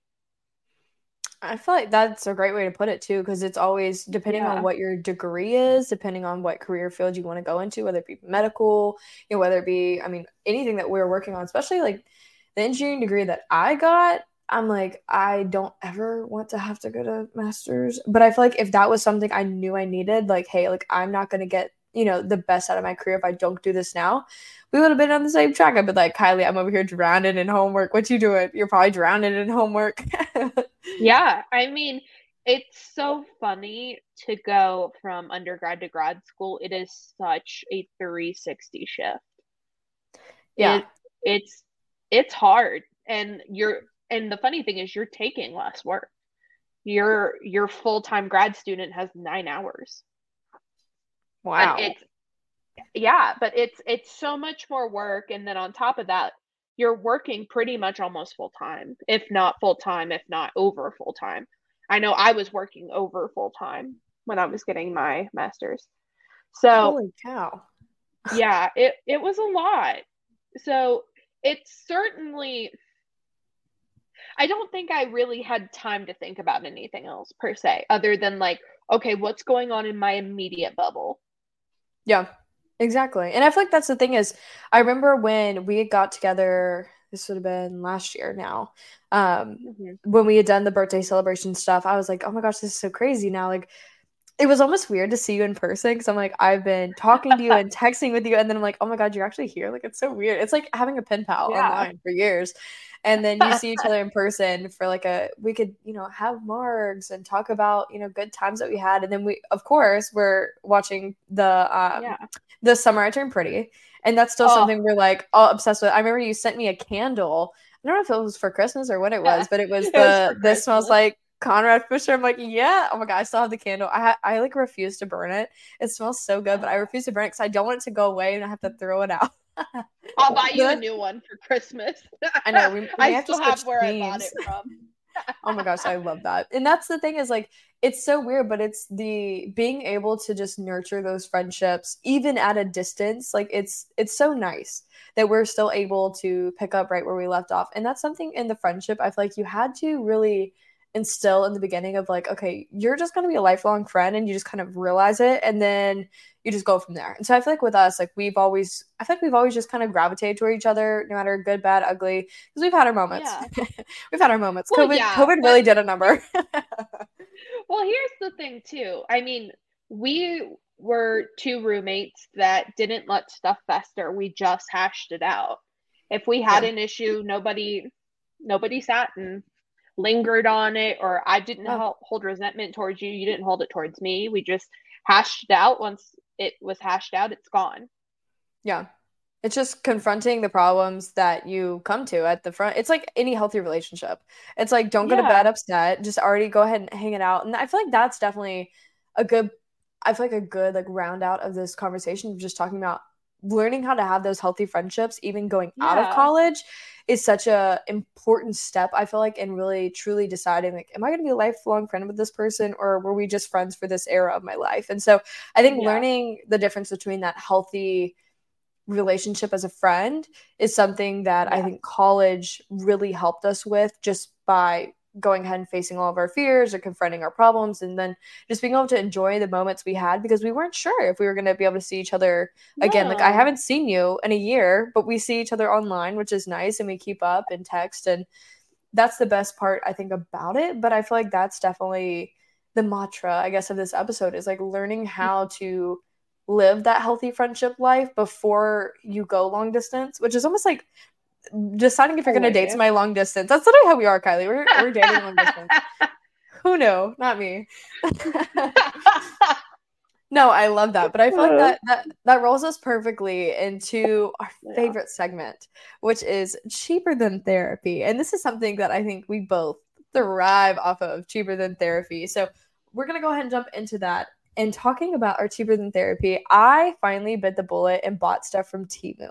I 1.43 1.57
feel 1.57 1.73
like 1.73 1.89
that's 1.89 2.27
a 2.27 2.35
great 2.35 2.53
way 2.53 2.65
to 2.65 2.71
put 2.71 2.87
it 2.87 3.01
too, 3.01 3.19
because 3.19 3.41
it's 3.41 3.57
always 3.57 4.05
depending 4.05 4.43
yeah. 4.43 4.53
on 4.53 4.63
what 4.63 4.77
your 4.77 4.95
degree 4.95 5.55
is, 5.55 5.87
depending 5.87 6.23
on 6.23 6.43
what 6.43 6.59
career 6.59 6.91
field 6.91 7.17
you 7.17 7.23
want 7.23 7.39
to 7.39 7.43
go 7.43 7.59
into, 7.61 7.83
whether 7.83 7.97
it 7.97 8.05
be 8.05 8.19
medical, 8.21 8.97
you 9.27 9.35
know, 9.35 9.39
whether 9.39 9.57
it 9.57 9.65
be, 9.65 10.01
I 10.01 10.07
mean, 10.07 10.25
anything 10.45 10.75
that 10.75 10.89
we're 10.89 11.09
working 11.09 11.33
on, 11.33 11.43
especially 11.43 11.81
like 11.81 12.05
the 12.55 12.61
engineering 12.61 12.99
degree 12.99 13.23
that 13.23 13.41
I 13.49 13.73
got, 13.73 14.21
I'm 14.51 14.67
like, 14.67 15.01
I 15.07 15.43
don't 15.43 15.73
ever 15.81 16.27
want 16.27 16.49
to 16.49 16.57
have 16.57 16.79
to 16.79 16.89
go 16.89 17.03
to 17.03 17.29
masters. 17.33 17.99
But 18.05 18.21
I 18.21 18.31
feel 18.31 18.43
like 18.43 18.59
if 18.59 18.73
that 18.73 18.89
was 18.89 19.01
something 19.01 19.31
I 19.31 19.43
knew 19.43 19.77
I 19.77 19.85
needed, 19.85 20.27
like, 20.27 20.47
hey, 20.47 20.69
like 20.69 20.85
I'm 20.89 21.11
not 21.11 21.29
gonna 21.29 21.45
get, 21.45 21.71
you 21.93 22.03
know, 22.03 22.21
the 22.21 22.37
best 22.37 22.69
out 22.69 22.77
of 22.77 22.83
my 22.83 22.93
career 22.93 23.17
if 23.17 23.23
I 23.23 23.31
don't 23.31 23.61
do 23.63 23.71
this 23.71 23.95
now, 23.95 24.25
we 24.73 24.79
would 24.79 24.91
have 24.91 24.97
been 24.97 25.11
on 25.11 25.23
the 25.23 25.29
same 25.29 25.53
track. 25.53 25.77
I'd 25.77 25.85
be 25.85 25.93
like, 25.93 26.15
Kylie, 26.15 26.45
I'm 26.47 26.57
over 26.57 26.69
here 26.69 26.83
drowning 26.83 27.37
in 27.37 27.47
homework. 27.47 27.93
What 27.93 28.09
you 28.09 28.19
doing? 28.19 28.49
You're 28.53 28.67
probably 28.67 28.91
drowning 28.91 29.33
in 29.33 29.49
homework. 29.49 30.03
yeah. 30.99 31.43
I 31.51 31.67
mean, 31.67 32.01
it's 32.45 32.91
so 32.93 33.23
funny 33.39 33.99
to 34.25 34.35
go 34.35 34.93
from 35.01 35.31
undergrad 35.31 35.79
to 35.81 35.87
grad 35.87 36.21
school. 36.25 36.59
It 36.61 36.73
is 36.73 37.13
such 37.17 37.63
a 37.71 37.87
360 37.97 38.85
shift. 38.87 39.17
Yeah. 40.57 40.77
It, 40.77 40.85
it's 41.23 41.63
it's 42.09 42.33
hard 42.33 42.83
and 43.07 43.41
you're 43.49 43.81
and 44.11 44.31
the 44.31 44.37
funny 44.37 44.61
thing 44.63 44.77
is 44.77 44.95
you're 44.95 45.05
taking 45.05 45.55
less 45.55 45.83
work 45.83 46.09
your 46.83 47.35
your 47.43 47.67
full-time 47.67 48.27
grad 48.27 48.55
student 48.55 48.93
has 48.93 49.09
9 49.13 49.47
hours. 49.47 50.03
Wow. 51.43 51.75
And 51.77 51.91
it's 51.91 52.03
yeah, 52.95 53.33
but 53.39 53.57
it's 53.57 53.79
it's 53.85 54.19
so 54.19 54.37
much 54.37 54.65
more 54.69 54.89
work 54.89 55.25
and 55.29 55.45
then 55.47 55.57
on 55.57 55.73
top 55.73 55.99
of 55.99 56.07
that, 56.07 56.33
you're 56.77 56.95
working 56.95 57.45
pretty 57.49 57.77
much 57.77 57.99
almost 57.99 58.35
full 58.35 58.51
time, 58.57 58.95
if 59.07 59.23
not 59.29 59.59
full 59.59 59.75
time, 59.75 60.11
if 60.11 60.23
not 60.29 60.51
over 60.55 60.93
full 60.97 61.13
time. 61.13 61.45
I 61.89 61.99
know 61.99 62.11
I 62.11 62.31
was 62.31 62.53
working 62.53 62.89
over 62.91 63.29
full 63.35 63.51
time 63.51 63.97
when 64.25 64.39
I 64.39 64.45
was 64.45 64.63
getting 64.63 64.93
my 64.93 65.27
master's. 65.33 65.85
So 66.55 66.69
holy 66.69 67.13
cow. 67.23 67.61
yeah, 68.35 68.69
it, 68.75 68.93
it 69.05 69.21
was 69.21 69.37
a 69.37 69.43
lot. 69.43 69.97
So 70.57 71.03
it's 71.43 71.83
certainly 71.87 72.71
I 74.37 74.47
don't 74.47 74.71
think 74.71 74.91
I 74.91 75.03
really 75.03 75.41
had 75.41 75.71
time 75.73 76.05
to 76.07 76.13
think 76.13 76.39
about 76.39 76.65
anything 76.65 77.05
else 77.05 77.31
per 77.39 77.55
se, 77.55 77.85
other 77.89 78.17
than 78.17 78.39
like, 78.39 78.59
okay, 78.91 79.15
what's 79.15 79.43
going 79.43 79.71
on 79.71 79.85
in 79.85 79.97
my 79.97 80.13
immediate 80.13 80.75
bubble? 80.75 81.19
Yeah. 82.05 82.27
Exactly. 82.81 83.31
And 83.31 83.43
I 83.43 83.51
feel 83.51 83.61
like 83.61 83.71
that's 83.71 83.87
the 83.87 83.95
thing 83.95 84.15
is 84.15 84.33
I 84.71 84.79
remember 84.79 85.15
when 85.15 85.67
we 85.67 85.83
got 85.83 86.11
together, 86.11 86.89
this 87.11 87.27
would 87.27 87.35
have 87.35 87.43
been 87.43 87.83
last 87.83 88.15
year 88.15 88.33
now. 88.35 88.71
Um, 89.11 89.59
mm-hmm. 89.63 90.09
when 90.09 90.25
we 90.25 90.35
had 90.35 90.47
done 90.47 90.63
the 90.63 90.71
birthday 90.71 91.03
celebration 91.03 91.53
stuff, 91.53 91.85
I 91.85 91.95
was 91.95 92.09
like, 92.09 92.23
oh 92.25 92.31
my 92.31 92.41
gosh, 92.41 92.57
this 92.57 92.71
is 92.71 92.79
so 92.79 92.89
crazy 92.89 93.29
now. 93.29 93.49
Like 93.49 93.69
it 94.41 94.47
was 94.47 94.59
almost 94.59 94.89
weird 94.89 95.11
to 95.11 95.17
see 95.17 95.35
you 95.35 95.43
in 95.43 95.55
person 95.55 95.93
because 95.93 96.07
I'm 96.07 96.15
like, 96.15 96.33
I've 96.39 96.63
been 96.63 96.93
talking 96.97 97.37
to 97.37 97.43
you 97.43 97.51
and 97.51 97.71
texting 97.71 98.11
with 98.11 98.25
you, 98.25 98.35
and 98.35 98.49
then 98.49 98.57
I'm 98.57 98.63
like, 98.63 98.77
oh 98.81 98.87
my 98.87 98.95
god, 98.95 99.15
you're 99.15 99.25
actually 99.25 99.47
here. 99.47 99.71
Like 99.71 99.83
it's 99.83 99.99
so 99.99 100.11
weird. 100.11 100.41
It's 100.41 100.51
like 100.51 100.69
having 100.73 100.97
a 100.97 101.01
pen 101.01 101.25
pal 101.25 101.51
yeah. 101.51 101.69
online 101.69 101.99
for 102.03 102.09
years 102.09 102.53
and 103.03 103.25
then 103.25 103.39
you 103.41 103.57
see 103.57 103.71
each 103.71 103.79
other 103.85 103.99
in 103.99 104.09
person 104.09 104.69
for 104.69 104.87
like 104.87 105.05
a 105.05 105.29
we 105.39 105.53
could 105.53 105.75
you 105.83 105.93
know 105.93 106.07
have 106.09 106.37
margs 106.45 107.11
and 107.11 107.25
talk 107.25 107.49
about 107.49 107.87
you 107.91 107.99
know 107.99 108.09
good 108.09 108.31
times 108.31 108.59
that 108.59 108.69
we 108.69 108.77
had 108.77 109.03
and 109.03 109.11
then 109.11 109.23
we 109.23 109.41
of 109.51 109.63
course 109.63 110.11
we're 110.13 110.49
watching 110.63 111.15
the 111.29 111.43
um 111.43 112.03
yeah. 112.03 112.17
the 112.61 112.75
summer 112.75 113.01
i 113.01 113.09
turned 113.09 113.31
pretty 113.31 113.71
and 114.03 114.17
that's 114.17 114.33
still 114.33 114.49
oh. 114.49 114.55
something 114.55 114.83
we're 114.83 114.93
like 114.93 115.27
all 115.33 115.49
obsessed 115.49 115.81
with 115.81 115.91
i 115.91 115.97
remember 115.97 116.19
you 116.19 116.33
sent 116.33 116.57
me 116.57 116.67
a 116.67 116.75
candle 116.75 117.53
i 117.83 117.87
don't 117.87 117.95
know 117.95 118.01
if 118.01 118.09
it 118.09 118.23
was 118.23 118.37
for 118.37 118.51
christmas 118.51 118.89
or 118.89 118.99
what 118.99 119.13
it 119.13 119.23
was 119.23 119.47
but 119.51 119.59
it 119.59 119.69
was 119.69 119.85
the 119.91 119.97
it 119.97 120.35
was 120.35 120.37
this 120.41 120.63
smells 120.65 120.89
like 120.89 121.17
Conrad 121.41 121.83
Fisher. 121.89 122.13
I'm 122.13 122.21
like, 122.21 122.37
yeah. 122.39 122.87
Oh 122.91 122.97
my 122.97 123.05
god, 123.05 123.17
I 123.17 123.23
still 123.23 123.41
have 123.41 123.49
the 123.49 123.57
candle. 123.57 123.89
I 123.91 124.15
I 124.23 124.39
like 124.39 124.55
refuse 124.55 124.97
to 124.99 125.05
burn 125.05 125.31
it. 125.31 125.49
It 125.79 125.89
smells 125.89 126.23
so 126.23 126.39
good, 126.39 126.61
but 126.61 126.69
I 126.69 126.75
refuse 126.75 127.05
to 127.05 127.11
burn 127.11 127.25
it 127.25 127.27
because 127.29 127.41
I 127.41 127.49
don't 127.49 127.65
want 127.65 127.81
it 127.81 127.83
to 127.85 127.91
go 127.91 128.11
away 128.11 128.35
and 128.35 128.43
I 128.43 128.47
have 128.47 128.61
to 128.61 128.71
throw 128.79 129.01
it 129.01 129.11
out. 129.11 129.31
I'll 130.17 130.33
buy 130.33 130.51
you 130.53 130.67
a 130.67 130.75
new 130.75 130.97
one 130.97 131.21
for 131.21 131.37
Christmas. 131.37 132.01
I 132.45 132.51
know. 132.51 132.69
We, 132.71 132.79
we 132.81 132.89
I 132.99 133.09
have 133.09 133.25
still 133.25 133.39
to 133.39 133.43
have 133.43 133.65
where 133.65 133.81
themes. 133.81 134.03
I 134.03 134.09
bought 134.09 134.21
it 134.21 134.43
from. 134.43 134.61
oh 135.43 135.53
my 135.53 135.63
gosh, 135.63 135.85
I 135.85 135.95
love 135.97 136.23
that. 136.23 136.47
And 136.51 136.65
that's 136.65 136.87
the 136.87 136.99
thing 136.99 137.17
is 137.17 137.29
like 137.29 137.49
it's 137.81 138.05
so 138.05 138.23
weird, 138.23 138.47
but 138.47 138.61
it's 138.61 138.85
the 138.91 139.51
being 139.55 139.81
able 139.81 140.17
to 140.19 140.35
just 140.35 140.59
nurture 140.59 141.01
those 141.01 141.25
friendships 141.25 141.97
even 142.03 142.37
at 142.37 142.57
a 142.57 142.63
distance. 142.63 143.33
Like 143.33 143.49
it's 143.51 143.87
it's 143.97 144.15
so 144.15 144.33
nice 144.33 144.83
that 145.15 145.27
we're 145.27 145.45
still 145.45 145.71
able 145.71 146.11
to 146.21 146.53
pick 146.59 146.75
up 146.75 146.91
right 146.91 147.05
where 147.05 147.15
we 147.15 147.27
left 147.27 147.51
off. 147.51 147.69
And 147.75 147.85
that's 147.85 148.01
something 148.01 148.31
in 148.33 148.47
the 148.47 148.55
friendship 148.55 148.99
I 149.01 149.09
feel 149.09 149.25
like 149.25 149.37
you 149.37 149.43
had 149.43 149.73
to 149.75 150.03
really 150.03 150.53
instill 150.93 151.45
in 151.45 151.53
the 151.53 151.59
beginning 151.59 151.95
of 151.95 152.09
like, 152.09 152.29
okay, 152.29 152.67
you're 152.71 152.97
just 152.97 153.13
going 153.13 153.25
to 153.25 153.29
be 153.29 153.35
a 153.35 153.41
lifelong 153.41 153.85
friend 153.85 154.15
and 154.15 154.27
you 154.27 154.33
just 154.33 154.45
kind 154.45 154.61
of 154.61 154.75
realize 154.75 155.19
it 155.19 155.39
and 155.43 155.61
then 155.61 156.07
you 156.43 156.51
just 156.51 156.65
go 156.65 156.79
from 156.79 156.95
there. 156.95 157.13
And 157.13 157.25
so 157.25 157.35
I 157.35 157.41
feel 157.41 157.53
like 157.53 157.61
with 157.61 157.75
us, 157.75 157.99
like 157.99 158.11
we've 158.15 158.37
always, 158.37 158.83
I 158.99 159.05
feel 159.05 159.15
like 159.15 159.21
we've 159.21 159.33
always 159.33 159.53
just 159.53 159.69
kind 159.69 159.83
of 159.83 159.91
gravitated 159.91 160.37
toward 160.37 160.55
each 160.55 160.65
other, 160.65 161.05
no 161.09 161.15
matter 161.15 161.37
good, 161.37 161.61
bad, 161.61 161.83
ugly, 161.83 162.21
because 162.21 162.61
we've 162.61 162.73
had 162.73 162.87
our 162.87 162.93
moments. 162.93 163.31
Yeah. 163.57 163.65
we've 164.11 164.21
had 164.21 164.31
our 164.31 164.37
moments. 164.37 164.71
Well, 164.75 164.87
COVID, 164.87 164.97
yeah, 164.97 165.13
COVID 165.13 165.43
really 165.43 165.61
did 165.61 165.77
a 165.77 165.83
number. 165.83 166.21
well, 167.69 167.83
here's 167.83 168.11
the 168.19 168.31
thing 168.37 168.61
too. 168.65 169.03
I 169.09 169.21
mean, 169.21 169.51
we 169.89 170.49
were 170.77 171.27
two 171.37 171.63
roommates 171.63 172.27
that 172.35 172.75
didn't 172.75 173.07
let 173.07 173.31
stuff 173.31 173.57
fester. 173.67 174.11
We 174.11 174.33
just 174.33 174.65
hashed 174.69 175.11
it 175.11 175.21
out. 175.21 175.57
If 176.09 176.27
we 176.27 176.41
had 176.41 176.63
yeah. 176.63 176.69
an 176.71 176.77
issue, 176.77 177.23
nobody, 177.23 177.89
nobody 178.41 178.81
sat 178.81 179.11
and 179.15 179.43
lingered 180.01 180.45
on 180.45 180.75
it 180.75 180.97
or 181.01 181.21
I 181.25 181.39
didn't 181.39 181.67
oh. 181.67 181.97
hold 182.01 182.23
resentment 182.23 182.73
towards 182.73 183.01
you, 183.01 183.09
you 183.09 183.25
didn't 183.25 183.43
hold 183.43 183.61
it 183.61 183.69
towards 183.69 184.01
me. 184.01 184.29
We 184.29 184.43
just 184.43 184.67
hashed 185.05 185.45
it 185.49 185.53
out. 185.53 185.79
Once 185.79 186.15
it 186.37 186.53
was 186.61 186.79
hashed 186.79 187.13
out, 187.13 187.31
it's 187.31 187.49
gone. 187.49 187.89
Yeah. 188.63 188.87
It's 189.43 189.55
just 189.55 189.83
confronting 189.83 190.41
the 190.41 190.49
problems 190.49 191.13
that 191.13 191.47
you 191.47 191.81
come 191.83 192.05
to 192.05 192.25
at 192.27 192.43
the 192.43 192.51
front. 192.51 192.77
It's 192.77 192.89
like 192.89 193.11
any 193.15 193.33
healthy 193.33 193.59
relationship. 193.59 194.19
It's 194.55 194.71
like 194.71 194.91
don't 194.91 195.07
go 195.07 195.15
yeah. 195.15 195.23
to 195.23 195.27
bed 195.27 195.47
upset. 195.47 196.03
Just 196.03 196.19
already 196.19 196.47
go 196.47 196.61
ahead 196.61 196.81
and 196.81 196.93
hang 196.93 197.13
it 197.13 197.21
out. 197.21 197.45
And 197.45 197.55
I 197.55 197.65
feel 197.65 197.81
like 197.81 197.91
that's 197.91 198.19
definitely 198.19 198.71
a 199.15 199.23
good 199.23 199.49
I 200.03 200.13
feel 200.13 200.25
like 200.25 200.33
a 200.33 200.41
good 200.41 200.75
like 200.75 200.85
round 200.87 201.23
out 201.23 201.41
of 201.41 201.53
this 201.53 201.75
conversation 201.75 202.31
of 202.31 202.39
just 202.39 202.57
talking 202.57 202.77
about 202.77 203.01
learning 203.43 203.83
how 203.83 203.93
to 203.93 204.03
have 204.03 204.23
those 204.23 204.39
healthy 204.39 204.65
friendships 204.65 205.19
even 205.23 205.47
going 205.47 205.71
yeah. 205.77 205.85
out 205.85 205.97
of 205.97 206.13
college 206.13 206.63
is 207.07 207.23
such 207.23 207.47
a 207.47 207.79
important 207.87 208.55
step 208.55 208.89
i 208.93 209.05
feel 209.05 209.19
like 209.19 209.37
in 209.37 209.53
really 209.53 209.89
truly 209.89 210.27
deciding 210.27 210.73
like 210.73 210.89
am 210.95 211.03
i 211.03 211.09
going 211.09 211.19
to 211.19 211.23
be 211.23 211.29
a 211.29 211.35
lifelong 211.35 211.87
friend 211.87 212.07
with 212.07 212.17
this 212.17 212.31
person 212.31 212.73
or 212.77 212.99
were 212.99 213.13
we 213.13 213.25
just 213.25 213.49
friends 213.49 213.75
for 213.75 213.87
this 213.87 214.07
era 214.07 214.33
of 214.33 214.43
my 214.43 214.55
life 214.55 214.89
and 214.89 215.01
so 215.01 215.19
i 215.55 215.61
think 215.61 215.81
yeah. 215.81 215.87
learning 215.87 216.39
the 216.47 216.57
difference 216.57 216.89
between 216.89 217.21
that 217.21 217.37
healthy 217.37 218.15
relationship 218.87 219.53
as 219.53 219.63
a 219.63 219.69
friend 219.69 220.27
is 220.59 220.75
something 220.75 221.23
that 221.23 221.47
yeah. 221.49 221.57
i 221.57 221.61
think 221.61 221.81
college 221.81 222.61
really 222.69 223.11
helped 223.11 223.45
us 223.45 223.65
with 223.65 223.91
just 224.01 224.33
by 224.45 224.91
going 225.19 225.43
ahead 225.43 225.59
and 225.59 225.69
facing 225.69 225.97
all 225.97 226.09
of 226.09 226.17
our 226.17 226.29
fears 226.29 226.73
or 226.73 226.79
confronting 226.79 227.21
our 227.21 227.31
problems 227.31 227.81
and 227.81 227.99
then 227.99 228.15
just 228.47 228.61
being 228.61 228.73
able 228.73 228.87
to 228.87 228.97
enjoy 228.97 229.39
the 229.39 229.47
moments 229.47 229.83
we 229.85 229.93
had 229.93 230.23
because 230.23 230.43
we 230.43 230.51
weren't 230.51 230.73
sure 230.73 231.09
if 231.09 231.19
we 231.19 231.25
were 231.25 231.33
going 231.33 231.45
to 231.45 231.55
be 231.55 231.65
able 231.65 231.75
to 231.75 231.81
see 231.81 231.99
each 231.99 232.13
other 232.13 232.51
again. 232.81 233.07
Like 233.07 233.21
i 233.21 233.31
haven't 233.31 233.57
seen 233.57 233.89
you 233.89 234.19
in 234.23 234.31
a 234.31 234.37
year 234.37 234.91
but 234.95 235.05
we 235.05 235.17
see 235.17 235.41
each 235.41 235.51
other 235.51 235.71
online 235.71 236.15
which 236.15 236.31
is 236.31 236.47
nice 236.47 236.79
and 236.79 236.87
we 236.87 236.97
keep 236.97 237.21
up 237.21 237.45
and 237.51 237.65
text 237.65 238.07
and 238.07 238.25
that's 238.93 239.17
the 239.17 239.25
best 239.25 239.57
part 239.57 239.81
i 239.85 239.93
think 239.93 240.11
about 240.11 240.55
it. 240.55 240.79
But 240.79 240.93
i 240.93 241.01
feel 241.01 241.17
like 241.17 241.31
that's 241.31 241.59
definitely 241.59 242.33
the 242.75 242.83
mantra 242.83 243.35
i 243.35 243.49
guess 243.49 243.69
of 243.69 243.77
this 243.77 243.93
episode 243.93 244.33
is 244.33 244.47
like 244.47 244.61
learning 244.61 245.03
mm. 245.03 245.07
how 245.07 245.47
to 245.59 245.99
live 246.47 246.83
that 246.83 247.01
healthy 247.01 247.31
friendship 247.31 247.75
life 247.79 248.13
before 248.15 248.93
you 249.03 249.25
go 249.25 249.47
long 249.47 249.71
distance 249.71 250.19
which 250.19 250.35
is 250.35 250.43
almost 250.45 250.65
like 250.65 250.85
deciding 251.75 252.19
if 252.19 252.25
you're 252.25 252.33
going 252.33 252.43
to 252.43 252.51
date 252.51 252.69
somebody 252.69 252.91
long 252.91 253.13
distance. 253.13 253.49
That's 253.49 253.65
literally 253.65 253.87
how 253.87 253.97
we 253.97 254.05
are, 254.05 254.21
Kylie. 254.21 254.47
We're, 254.47 254.65
we're 254.81 254.91
dating 254.91 255.23
long 255.23 255.35
distance. 255.37 255.69
Who 256.63 256.77
knew? 256.77 257.15
Not 257.17 257.39
me. 257.39 257.67
no, 260.31 260.49
I 260.49 260.67
love 260.67 260.93
that. 260.93 261.11
But 261.11 261.21
I 261.21 261.31
feel 261.31 261.39
like 261.39 261.57
that, 261.57 261.79
that 261.87 262.05
that 262.25 262.41
rolls 262.41 262.63
us 262.63 262.77
perfectly 262.77 263.55
into 263.55 264.31
our 264.39 264.49
yeah. 264.61 264.75
favorite 264.75 265.09
segment, 265.09 265.67
which 266.01 266.21
is 266.23 266.55
cheaper 266.69 267.15
than 267.15 267.41
therapy. 267.41 268.03
And 268.03 268.19
this 268.19 268.33
is 268.33 268.43
something 268.43 268.75
that 268.75 268.91
I 268.91 269.03
think 269.03 269.25
we 269.27 269.39
both 269.39 269.77
thrive 270.13 270.77
off 270.77 271.01
of 271.01 271.27
cheaper 271.27 271.55
than 271.55 271.75
therapy. 271.75 272.27
So 272.27 272.47
we're 272.93 273.07
gonna 273.07 273.21
go 273.21 273.31
ahead 273.31 273.41
and 273.41 273.51
jump 273.51 273.67
into 273.73 273.97
that. 273.99 274.27
And 274.57 274.73
talking 274.73 275.15
about 275.15 275.39
our 275.39 275.47
cheaper 275.47 275.77
than 275.77 275.91
therapy, 275.91 276.43
I 276.49 276.93
finally 277.01 277.37
bit 277.37 277.55
the 277.55 277.63
bullet 277.63 278.01
and 278.03 278.19
bought 278.19 278.45
stuff 278.45 278.69
from 278.69 278.85
Temu. 278.85 279.29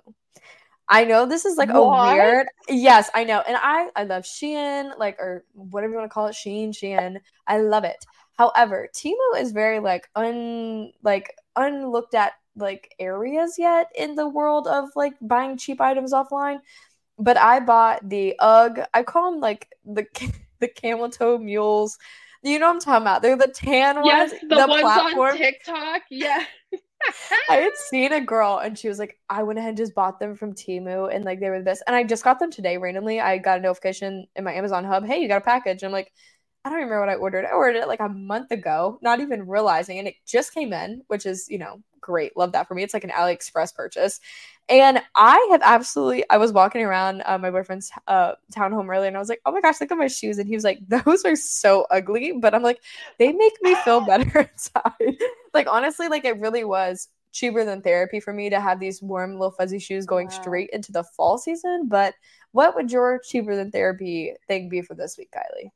I 0.90 1.04
know 1.04 1.24
this 1.24 1.44
is 1.44 1.56
like 1.56 1.72
what? 1.72 2.12
a 2.12 2.14
weird. 2.14 2.48
Yes, 2.68 3.08
I 3.14 3.22
know. 3.22 3.42
And 3.46 3.56
I 3.56 3.90
I 3.94 4.02
love 4.04 4.24
Shein, 4.24 4.98
like 4.98 5.18
or 5.20 5.44
whatever 5.54 5.92
you 5.92 5.98
want 5.98 6.10
to 6.10 6.12
call 6.12 6.26
it, 6.26 6.32
Shein, 6.34 6.70
Shein. 6.70 7.18
I 7.46 7.58
love 7.58 7.84
it. 7.84 8.04
However, 8.36 8.88
Temu 8.92 9.38
is 9.38 9.52
very 9.52 9.78
like 9.78 10.08
un 10.16 10.92
like 11.02 11.36
unlooked 11.54 12.14
at 12.14 12.32
like 12.56 12.94
areas 12.98 13.56
yet 13.56 13.86
in 13.96 14.16
the 14.16 14.28
world 14.28 14.66
of 14.66 14.88
like 14.96 15.14
buying 15.20 15.56
cheap 15.56 15.80
items 15.80 16.12
offline. 16.12 16.58
But 17.18 17.36
I 17.36 17.60
bought 17.60 18.08
the 18.08 18.34
UGG. 18.40 18.80
I 18.92 19.02
call 19.04 19.30
them 19.30 19.40
like 19.40 19.68
the 19.84 20.06
the 20.58 20.68
camel 20.68 21.08
toe 21.08 21.38
mules. 21.38 21.98
You 22.42 22.58
know 22.58 22.66
what 22.66 22.74
I'm 22.74 22.80
talking 22.80 23.02
about? 23.02 23.22
They're 23.22 23.36
the 23.36 23.52
tan 23.54 23.96
ones. 23.96 24.06
Yes, 24.06 24.30
the, 24.40 24.56
the 24.56 24.66
ones 24.66 24.82
platform. 24.82 25.32
on 25.32 25.36
TikTok. 25.36 26.02
Yeah. 26.10 26.44
I 27.48 27.56
had 27.56 27.76
seen 27.76 28.12
a 28.12 28.20
girl 28.20 28.58
and 28.58 28.78
she 28.78 28.88
was 28.88 28.98
like, 28.98 29.18
I 29.28 29.42
went 29.42 29.58
ahead 29.58 29.70
and 29.70 29.78
just 29.78 29.94
bought 29.94 30.20
them 30.20 30.36
from 30.36 30.54
Temu 30.54 31.14
and 31.14 31.24
like 31.24 31.40
they 31.40 31.50
were 31.50 31.58
the 31.58 31.64
best. 31.64 31.82
And 31.86 31.96
I 31.96 32.04
just 32.04 32.24
got 32.24 32.38
them 32.38 32.50
today 32.50 32.76
randomly. 32.76 33.20
I 33.20 33.38
got 33.38 33.58
a 33.58 33.62
notification 33.62 34.26
in 34.36 34.44
my 34.44 34.52
Amazon 34.52 34.84
hub, 34.84 35.04
hey, 35.04 35.20
you 35.20 35.28
got 35.28 35.38
a 35.38 35.44
package. 35.44 35.82
And 35.82 35.88
I'm 35.88 35.92
like, 35.92 36.12
I 36.64 36.68
don't 36.68 36.78
remember 36.78 37.00
what 37.00 37.08
I 37.08 37.14
ordered. 37.14 37.46
I 37.46 37.52
ordered 37.52 37.78
it 37.78 37.88
like 37.88 38.00
a 38.00 38.08
month 38.08 38.50
ago, 38.50 38.98
not 39.02 39.20
even 39.20 39.46
realizing, 39.46 39.98
and 39.98 40.06
it 40.06 40.16
just 40.26 40.52
came 40.52 40.72
in, 40.72 41.02
which 41.06 41.24
is, 41.24 41.48
you 41.48 41.58
know, 41.58 41.82
great. 42.00 42.36
Love 42.36 42.52
that 42.52 42.68
for 42.68 42.74
me. 42.74 42.82
It's 42.82 42.94
like 42.94 43.04
an 43.04 43.10
AliExpress 43.10 43.74
purchase. 43.74 44.20
And 44.68 45.00
I 45.14 45.48
have 45.50 45.62
absolutely, 45.64 46.24
I 46.30 46.36
was 46.36 46.52
walking 46.52 46.82
around 46.82 47.22
uh, 47.26 47.38
my 47.38 47.50
boyfriend's 47.50 47.90
uh, 48.06 48.34
townhome 48.54 48.88
earlier 48.88 49.08
and 49.08 49.16
I 49.16 49.20
was 49.20 49.28
like, 49.28 49.40
oh 49.44 49.52
my 49.52 49.60
gosh, 49.60 49.80
look 49.80 49.90
at 49.90 49.98
my 49.98 50.06
shoes. 50.06 50.38
And 50.38 50.48
he 50.48 50.54
was 50.54 50.64
like, 50.64 50.78
those 50.88 51.24
are 51.24 51.36
so 51.36 51.86
ugly. 51.90 52.32
But 52.32 52.54
I'm 52.54 52.62
like, 52.62 52.80
they 53.18 53.32
make 53.32 53.54
me 53.62 53.74
feel 53.76 54.00
better 54.06 54.48
inside. 54.52 55.18
like, 55.54 55.66
honestly, 55.68 56.08
like 56.08 56.24
it 56.24 56.38
really 56.38 56.64
was 56.64 57.08
cheaper 57.32 57.64
than 57.64 57.80
therapy 57.80 58.20
for 58.20 58.32
me 58.32 58.50
to 58.50 58.60
have 58.60 58.80
these 58.80 59.02
warm 59.02 59.32
little 59.32 59.52
fuzzy 59.52 59.78
shoes 59.78 60.04
going 60.04 60.26
wow. 60.28 60.40
straight 60.40 60.70
into 60.72 60.92
the 60.92 61.04
fall 61.04 61.38
season. 61.38 61.86
But 61.88 62.14
what 62.52 62.74
would 62.74 62.90
your 62.90 63.20
cheaper 63.24 63.56
than 63.56 63.70
therapy 63.70 64.34
thing 64.48 64.68
be 64.68 64.82
for 64.82 64.94
this 64.94 65.16
week, 65.16 65.30
Kylie? 65.32 65.70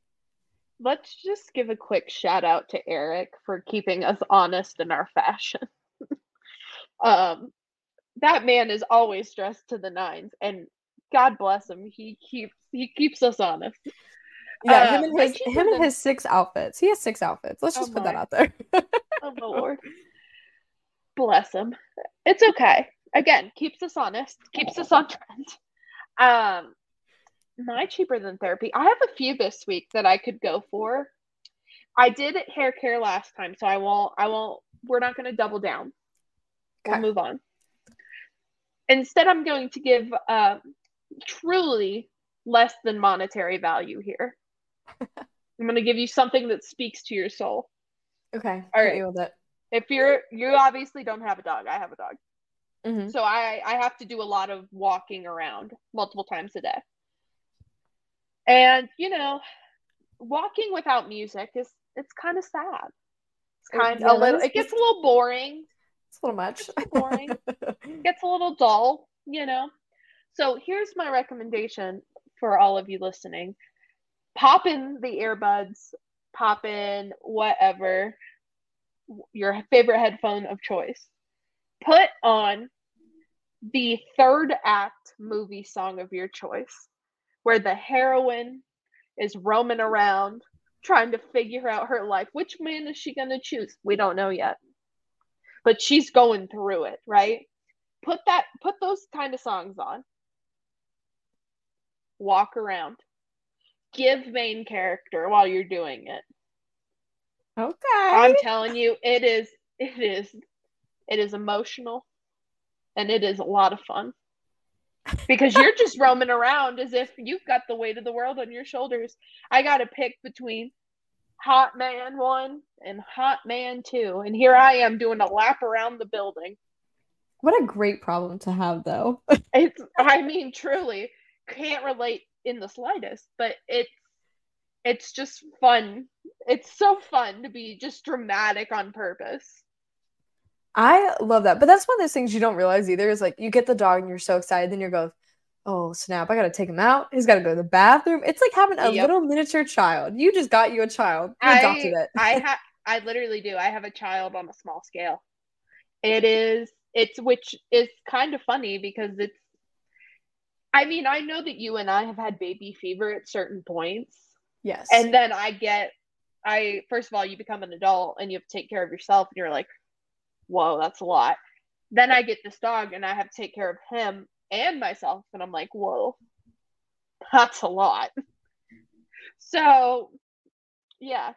Let's 0.81 1.15
just 1.23 1.53
give 1.55 1.71
a 1.71 1.77
quick 1.77 2.11
shout 2.11 2.45
out 2.45 2.69
to 2.71 2.89
Eric 2.89 3.31
for 3.45 3.63
keeping 3.67 4.05
us 4.05 4.19
honest 4.31 4.81
in 4.81 4.91
our 4.91 5.09
fashion. 5.15 5.61
um, 7.05 7.53
that 8.21 8.45
man 8.45 8.71
is 8.71 8.85
always 8.89 9.35
dressed 9.35 9.69
to 9.69 9.79
the 9.79 9.91
nines, 9.91 10.33
and 10.41 10.67
God 11.13 11.39
bless 11.39 11.69
him. 11.69 11.91
He 11.93 12.17
keeps 12.31 12.55
he 12.73 12.89
keeps 12.89 13.23
us 13.23 13.41
honest. 13.41 13.79
Yeah, 14.65 14.99
him 14.99 15.03
uh, 15.03 15.07
and 15.07 15.21
his 15.21 15.41
him 15.45 15.69
and 15.69 15.85
his 15.85 15.97
six 15.97 16.25
outfits. 16.27 16.79
He 16.79 16.89
has 16.89 17.01
six 17.01 17.23
outfits. 17.23 17.63
Let's 17.63 17.77
just 17.77 17.91
oh 17.91 17.95
put 17.95 18.05
that 18.05 18.15
out 18.15 18.31
there. 18.31 18.53
oh 19.23 19.33
my 19.39 19.47
lord. 19.47 19.79
Bless 21.17 21.53
him. 21.53 21.75
It's 22.25 22.43
okay. 22.43 22.89
Again, 23.15 23.53
keeps 23.55 23.83
us 23.83 23.97
honest, 23.97 24.39
keeps 24.53 24.79
us 24.79 24.91
on 24.91 25.07
trend. 25.07 25.47
Um, 26.19 26.75
my 27.59 27.87
cheaper 27.87 28.19
than 28.19 28.39
therapy. 28.39 28.73
I 28.75 28.85
have 28.85 28.99
a 29.05 29.15
few 29.15 29.37
this 29.37 29.65
week 29.67 29.89
that 29.95 30.07
I 30.07 30.19
could 30.19 30.41
go 30.41 30.65
for. 30.71 31.09
I 31.97 32.11
did 32.11 32.37
hair 32.55 32.73
care 32.73 32.99
last 32.99 33.33
time, 33.37 33.55
so 33.59 33.67
I 33.67 33.77
won't. 33.77 34.13
I 34.19 34.29
won't. 34.29 34.61
We're 34.85 34.99
not 34.99 35.17
going 35.17 35.31
to 35.31 35.37
double 35.37 35.61
down. 35.61 35.93
Okay. 36.87 36.99
We'll 36.99 37.09
move 37.09 37.19
on. 37.19 37.41
Instead, 38.89 39.29
I'm 39.29 39.45
going 39.45 39.71
to 39.71 39.81
give 39.81 40.09
uh, 40.29 40.59
truly 41.27 42.11
less 42.45 42.75
than 42.85 42.99
monetary 42.99 43.59
value 43.59 44.01
here. 44.01 44.37
I'm 45.01 45.67
going 45.67 45.77
to 45.77 45.83
give 45.83 45.97
you 45.97 46.07
something 46.07 46.49
that 46.49 46.65
speaks 46.65 47.05
to 47.05 47.15
your 47.15 47.29
soul. 47.29 47.69
Okay. 48.35 48.65
All 48.75 48.85
right. 48.85 49.07
With 49.07 49.21
it. 49.21 49.33
If 49.71 49.91
you're 49.91 50.21
you 50.31 50.49
obviously 50.49 51.05
don't 51.05 51.23
have 51.23 51.39
a 51.39 51.43
dog. 51.43 51.67
I 51.69 51.79
have 51.79 51.93
a 51.93 51.97
dog. 51.97 52.15
Mm-hmm. 52.87 53.09
So 53.11 53.23
I 53.23 53.63
I 53.65 53.77
have 53.77 53.97
to 53.99 54.05
do 54.05 54.21
a 54.21 54.25
lot 54.25 54.51
of 54.51 54.67
walking 54.73 55.27
around 55.27 55.73
multiple 55.95 56.25
times 56.25 56.53
a 56.57 56.61
day. 56.61 56.79
And 58.47 58.89
you 58.99 59.09
know, 59.09 59.41
walking 60.19 60.71
without 60.73 61.09
music 61.09 61.51
is 61.55 61.69
it's 61.97 62.13
kind 62.13 62.39
of 62.39 62.45
sad. 62.45 62.89
It's 63.61 63.69
kind 63.69 64.03
of 64.03 64.17
a 64.17 64.21
little, 64.21 64.41
it 64.41 64.53
gets 64.53 64.73
a 64.73 64.75
little 64.75 65.03
boring. 65.03 65.65
It's 66.09 66.19
a 66.23 66.27
little 66.27 66.37
much. 66.37 66.69
It's 66.77 66.91
boring. 66.91 67.31
gets 68.05 68.23
a 68.23 68.27
little 68.27 68.55
dull, 68.57 69.09
you 69.27 69.47
know. 69.47 69.71
So 70.35 70.59
here's 70.65 70.91
my 70.97 71.11
recommendation 71.11 72.03
for 72.41 72.59
all 72.59 72.77
of 72.77 72.89
you 72.89 72.99
listening. 73.01 73.55
Pop 74.37 74.67
in 74.67 74.99
the 75.01 75.21
earbuds, 75.21 75.95
pop 76.37 76.65
in 76.65 77.13
whatever 77.23 78.17
your 79.33 79.63
favorite 79.71 79.99
headphone 79.99 80.47
of 80.47 80.61
choice. 80.61 81.07
Put 81.85 82.09
on 82.23 82.69
the 83.73 83.99
third 84.17 84.53
act 84.65 85.15
movie 85.19 85.65
song 85.65 86.01
of 86.01 86.13
your 86.13 86.29
choice 86.29 86.89
where 87.45 87.61
the 87.61 87.75
heroine 87.75 88.63
is 89.17 89.37
roaming 89.37 89.81
around 89.81 90.43
trying 90.83 91.13
to 91.13 91.21
figure 91.33 91.69
out 91.69 91.89
her 91.89 92.05
life. 92.05 92.29
Which 92.33 92.57
man 92.61 92.87
is 92.89 92.97
she 92.97 93.15
going 93.15 93.31
to 93.31 93.41
choose? 93.43 93.75
We 93.83 93.97
don't 93.97 94.17
know 94.17 94.31
yet. 94.31 94.57
But 95.65 95.81
she's 95.81 96.11
going 96.11 96.49
through 96.49 96.85
it, 96.85 97.01
right? 97.07 97.47
Put 98.05 98.21
that 98.27 98.45
put 98.61 98.75
those 98.81 99.07
kind 99.15 99.33
of 99.33 99.41
songs 99.41 99.77
on. 99.79 100.05
Walk 102.19 102.57
around. 102.57 102.97
Give 103.95 104.27
main 104.27 104.65
character 104.65 105.29
while 105.29 105.47
you're 105.47 105.65
doing 105.65 106.07
it. 106.07 106.23
Okay. 107.59 107.75
I'm 107.95 108.35
telling 108.43 108.77
you 108.77 108.97
it 109.03 109.25
is 109.25 109.49
it 109.79 109.99
is 109.99 110.35
it 111.09 111.19
is 111.19 111.33
emotional 111.33 112.05
and 112.97 113.11
it 113.11 113.25
is 113.25 113.39
a 113.39 113.45
lot 113.45 113.73
of 113.73 113.81
fun 113.87 114.13
because 115.29 115.55
you're 115.55 115.75
just 115.77 115.99
roaming 115.99 116.31
around 116.31 116.81
as 116.81 116.93
if 116.93 117.11
you've 117.19 117.45
got 117.47 117.63
the 117.69 117.75
weight 117.75 117.99
of 117.99 118.05
the 118.05 118.13
world 118.13 118.39
on 118.39 118.53
your 118.53 118.65
shoulders. 118.65 119.17
I 119.51 119.63
got 119.63 119.79
to 119.79 119.87
pick 119.87 120.17
between 120.23 120.71
Hot 121.37 121.77
Man 121.77 122.17
1 122.17 122.61
and 122.87 123.01
Hot 123.01 123.41
Man 123.47 123.83
2. 123.87 124.23
And 124.25 124.35
here 124.35 124.55
I 124.55 124.75
am 124.77 124.99
doing 124.99 125.21
a 125.21 125.33
lap 125.33 125.63
around 125.63 125.99
the 125.99 126.07
building. 126.07 126.57
What 127.41 127.63
a 127.63 127.67
great 127.67 128.01
problem 128.01 128.39
to 128.41 128.53
have, 128.53 128.85
though. 128.85 129.21
it's, 129.55 129.81
I 129.99 130.23
mean, 130.23 130.53
truly, 130.53 131.11
can't 131.49 131.85
relate 131.85 132.23
in 132.45 132.59
the 132.59 132.69
slightest, 132.69 133.27
but 133.37 133.57
it's, 133.69 133.91
it's 134.85 135.13
just 135.13 135.45
fun. 135.61 136.07
It's 136.47 136.79
so 136.79 136.99
fun 137.11 137.43
to 137.43 137.51
be 137.51 137.79
just 137.79 138.05
dramatic 138.05 138.69
on 138.73 138.93
purpose. 138.93 139.64
I 140.75 141.15
love 141.21 141.45
that. 141.45 141.61
But 141.61 141.67
that's 141.67 141.87
one 141.87 141.99
of 141.99 142.05
those 142.05 142.13
things 142.13 142.35
you 142.35 142.41
don't 142.41 142.57
realize 142.57 142.91
either 142.91 143.09
is 143.09 143.21
like 143.21 143.37
you 143.39 143.51
get 143.51 143.67
the 143.67 143.75
dog 143.75 144.01
and 144.01 144.09
you're 144.09 144.19
so 144.19 144.37
excited, 144.37 144.73
then 144.73 144.81
you 144.81 144.91
go, 144.91 145.13
oh 145.67 145.93
snap, 145.93 146.31
I 146.31 146.35
gotta 146.35 146.51
take 146.51 146.69
him 146.69 146.79
out. 146.79 147.09
He's 147.13 147.27
gotta 147.27 147.41
go 147.41 147.51
to 147.51 147.57
the 147.57 147.63
bathroom. 147.63 148.23
It's 148.27 148.41
like 148.41 148.53
having 148.53 148.79
a 148.79 148.91
yep. 148.91 149.03
little 149.09 149.21
miniature 149.21 149.65
child. 149.65 150.15
You 150.17 150.33
just 150.33 150.51
got 150.51 150.73
you 150.73 150.83
a 150.83 150.89
child. 150.89 151.31
You 151.43 151.49
I, 151.49 151.59
adopted 151.59 151.93
it. 151.95 152.09
I 152.19 152.31
have 152.45 152.59
I 152.87 152.99
literally 153.01 153.41
do. 153.41 153.57
I 153.57 153.71
have 153.71 153.85
a 153.85 153.91
child 153.91 154.35
on 154.35 154.49
a 154.49 154.53
small 154.53 154.83
scale. 154.85 155.23
It 156.03 156.25
is 156.25 156.71
it's 156.93 157.21
which 157.21 157.55
is 157.71 157.89
kind 158.09 158.35
of 158.35 158.43
funny 158.43 158.79
because 158.79 159.11
it's 159.19 159.37
I 160.73 160.87
mean, 160.87 161.07
I 161.07 161.21
know 161.21 161.41
that 161.41 161.55
you 161.55 161.77
and 161.77 161.89
I 161.89 162.03
have 162.05 162.17
had 162.17 162.41
baby 162.41 162.77
fever 162.79 163.15
at 163.15 163.29
certain 163.29 163.63
points. 163.65 164.19
Yes. 164.65 164.89
And 164.93 165.15
then 165.15 165.33
I 165.33 165.53
get 165.53 165.93
I 166.45 166.83
first 166.91 167.09
of 167.09 167.15
all, 167.15 167.25
you 167.25 167.39
become 167.39 167.63
an 167.63 167.73
adult 167.73 168.17
and 168.21 168.31
you 168.31 168.37
have 168.37 168.47
to 168.47 168.59
take 168.59 168.69
care 168.69 168.83
of 168.83 168.91
yourself 168.91 169.29
and 169.31 169.37
you're 169.37 169.51
like, 169.51 169.69
whoa, 170.47 170.79
that's 170.81 171.01
a 171.01 171.05
lot. 171.05 171.37
Then 171.91 172.11
I 172.11 172.23
get 172.23 172.39
this 172.45 172.59
dog 172.59 172.93
and 172.93 173.05
I 173.05 173.15
have 173.15 173.31
to 173.31 173.43
take 173.43 173.55
care 173.55 173.71
of 173.71 173.77
him 173.91 174.27
and 174.51 174.81
myself. 174.81 175.25
And 175.33 175.43
I'm 175.43 175.53
like, 175.53 175.75
whoa, 175.75 176.17
that's 177.33 177.63
a 177.63 177.69
lot. 177.69 178.11
So, 179.39 180.11
yeah, 181.01 181.33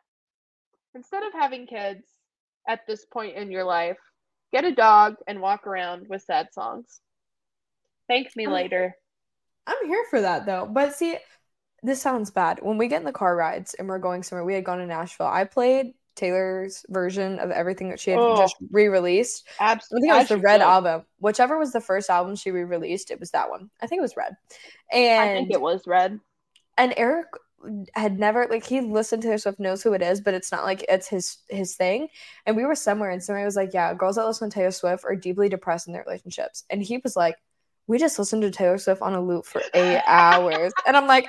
instead 0.96 1.24
of 1.24 1.34
having 1.34 1.68
kids 1.68 2.04
at 2.68 2.82
this 2.88 3.06
point 3.06 3.36
in 3.36 3.52
your 3.52 3.64
life, 3.64 3.98
get 4.52 4.66
a 4.66 4.74
dog 4.74 5.16
and 5.28 5.42
walk 5.42 5.68
around 5.68 6.08
with 6.10 6.24
sad 6.24 6.54
songs. 6.54 7.02
Thank 8.08 8.36
me 8.36 8.46
I'm, 8.46 8.54
later. 8.54 8.96
I'm 9.66 9.88
here 9.88 10.06
for 10.10 10.22
that 10.22 10.46
though. 10.46 10.66
But 10.66 10.96
see, 10.96 11.18
this 11.84 12.02
sounds 12.02 12.32
bad. 12.32 12.60
When 12.62 12.78
we 12.78 12.88
get 12.88 13.02
in 13.02 13.06
the 13.06 13.12
car 13.12 13.36
rides 13.36 13.74
and 13.74 13.88
we're 13.88 14.00
going 14.00 14.24
somewhere, 14.24 14.46
we 14.46 14.54
had 14.54 14.64
gone 14.64 14.80
to 14.80 14.86
Nashville. 14.86 15.28
I 15.28 15.44
played 15.44 15.94
Taylor's 16.18 16.86
version 16.90 17.40
of 17.40 17.52
everything 17.52 17.90
that 17.90 18.00
she 18.00 18.12
had 18.12 18.20
oh, 18.20 18.38
just 18.38 18.56
re-released. 18.72 19.48
Absolutely. 19.60 20.10
I 20.10 20.18
think 20.20 20.32
it 20.32 20.34
was 20.34 20.40
the 20.42 20.44
Red 20.44 20.62
album. 20.62 21.06
Whichever 21.20 21.58
was 21.58 21.72
the 21.72 21.80
first 21.80 22.10
album 22.10 22.36
she 22.36 22.52
re-released, 22.52 23.12
it 23.12 23.20
was 23.20 23.32
that 23.32 23.50
one. 23.50 23.70
I 23.82 23.88
think 23.88 24.00
it 24.00 24.02
was 24.02 24.18
Red. 24.18 24.36
And 24.92 25.30
I 25.30 25.34
think 25.36 25.52
it 25.52 25.62
was 25.62 25.88
Red. 25.88 26.20
And 26.78 26.94
Eric 26.98 27.28
had 27.96 28.20
never 28.20 28.48
like 28.50 28.66
he 28.66 28.82
listened 28.82 29.22
to 29.22 29.28
Taylor 29.28 29.38
Swift, 29.38 29.60
knows 29.60 29.82
who 29.82 29.94
it 29.94 30.02
is, 30.02 30.22
but 30.22 30.34
it's 30.34 30.52
not 30.52 30.64
like 30.64 30.86
it's 30.90 31.08
his 31.08 31.38
his 31.50 31.76
thing. 31.76 32.08
And 32.46 32.56
we 32.56 32.66
were 32.66 32.76
somewhere 32.76 33.10
and 33.10 33.24
somebody 33.24 33.46
was 33.46 33.56
like, 33.56 33.74
Yeah, 33.74 33.94
girls 33.94 34.16
that 34.16 34.26
listen 34.26 34.50
to 34.50 34.54
Taylor 34.54 34.72
Swift 34.72 35.06
are 35.06 35.16
deeply 35.16 35.50
depressed 35.50 35.88
in 35.88 35.94
their 35.94 36.04
relationships. 36.04 36.66
And 36.70 36.82
he 36.82 37.00
was 37.04 37.16
like, 37.16 37.36
We 37.88 37.98
just 37.98 38.20
listened 38.20 38.44
to 38.44 38.52
Taylor 38.52 38.78
Swift 38.78 39.02
on 39.02 39.14
a 39.14 39.22
loop 39.22 39.46
for 39.46 39.62
eight 39.74 40.02
hours. 40.08 40.74
And 40.86 40.96
I'm 40.96 41.08
like, 41.08 41.28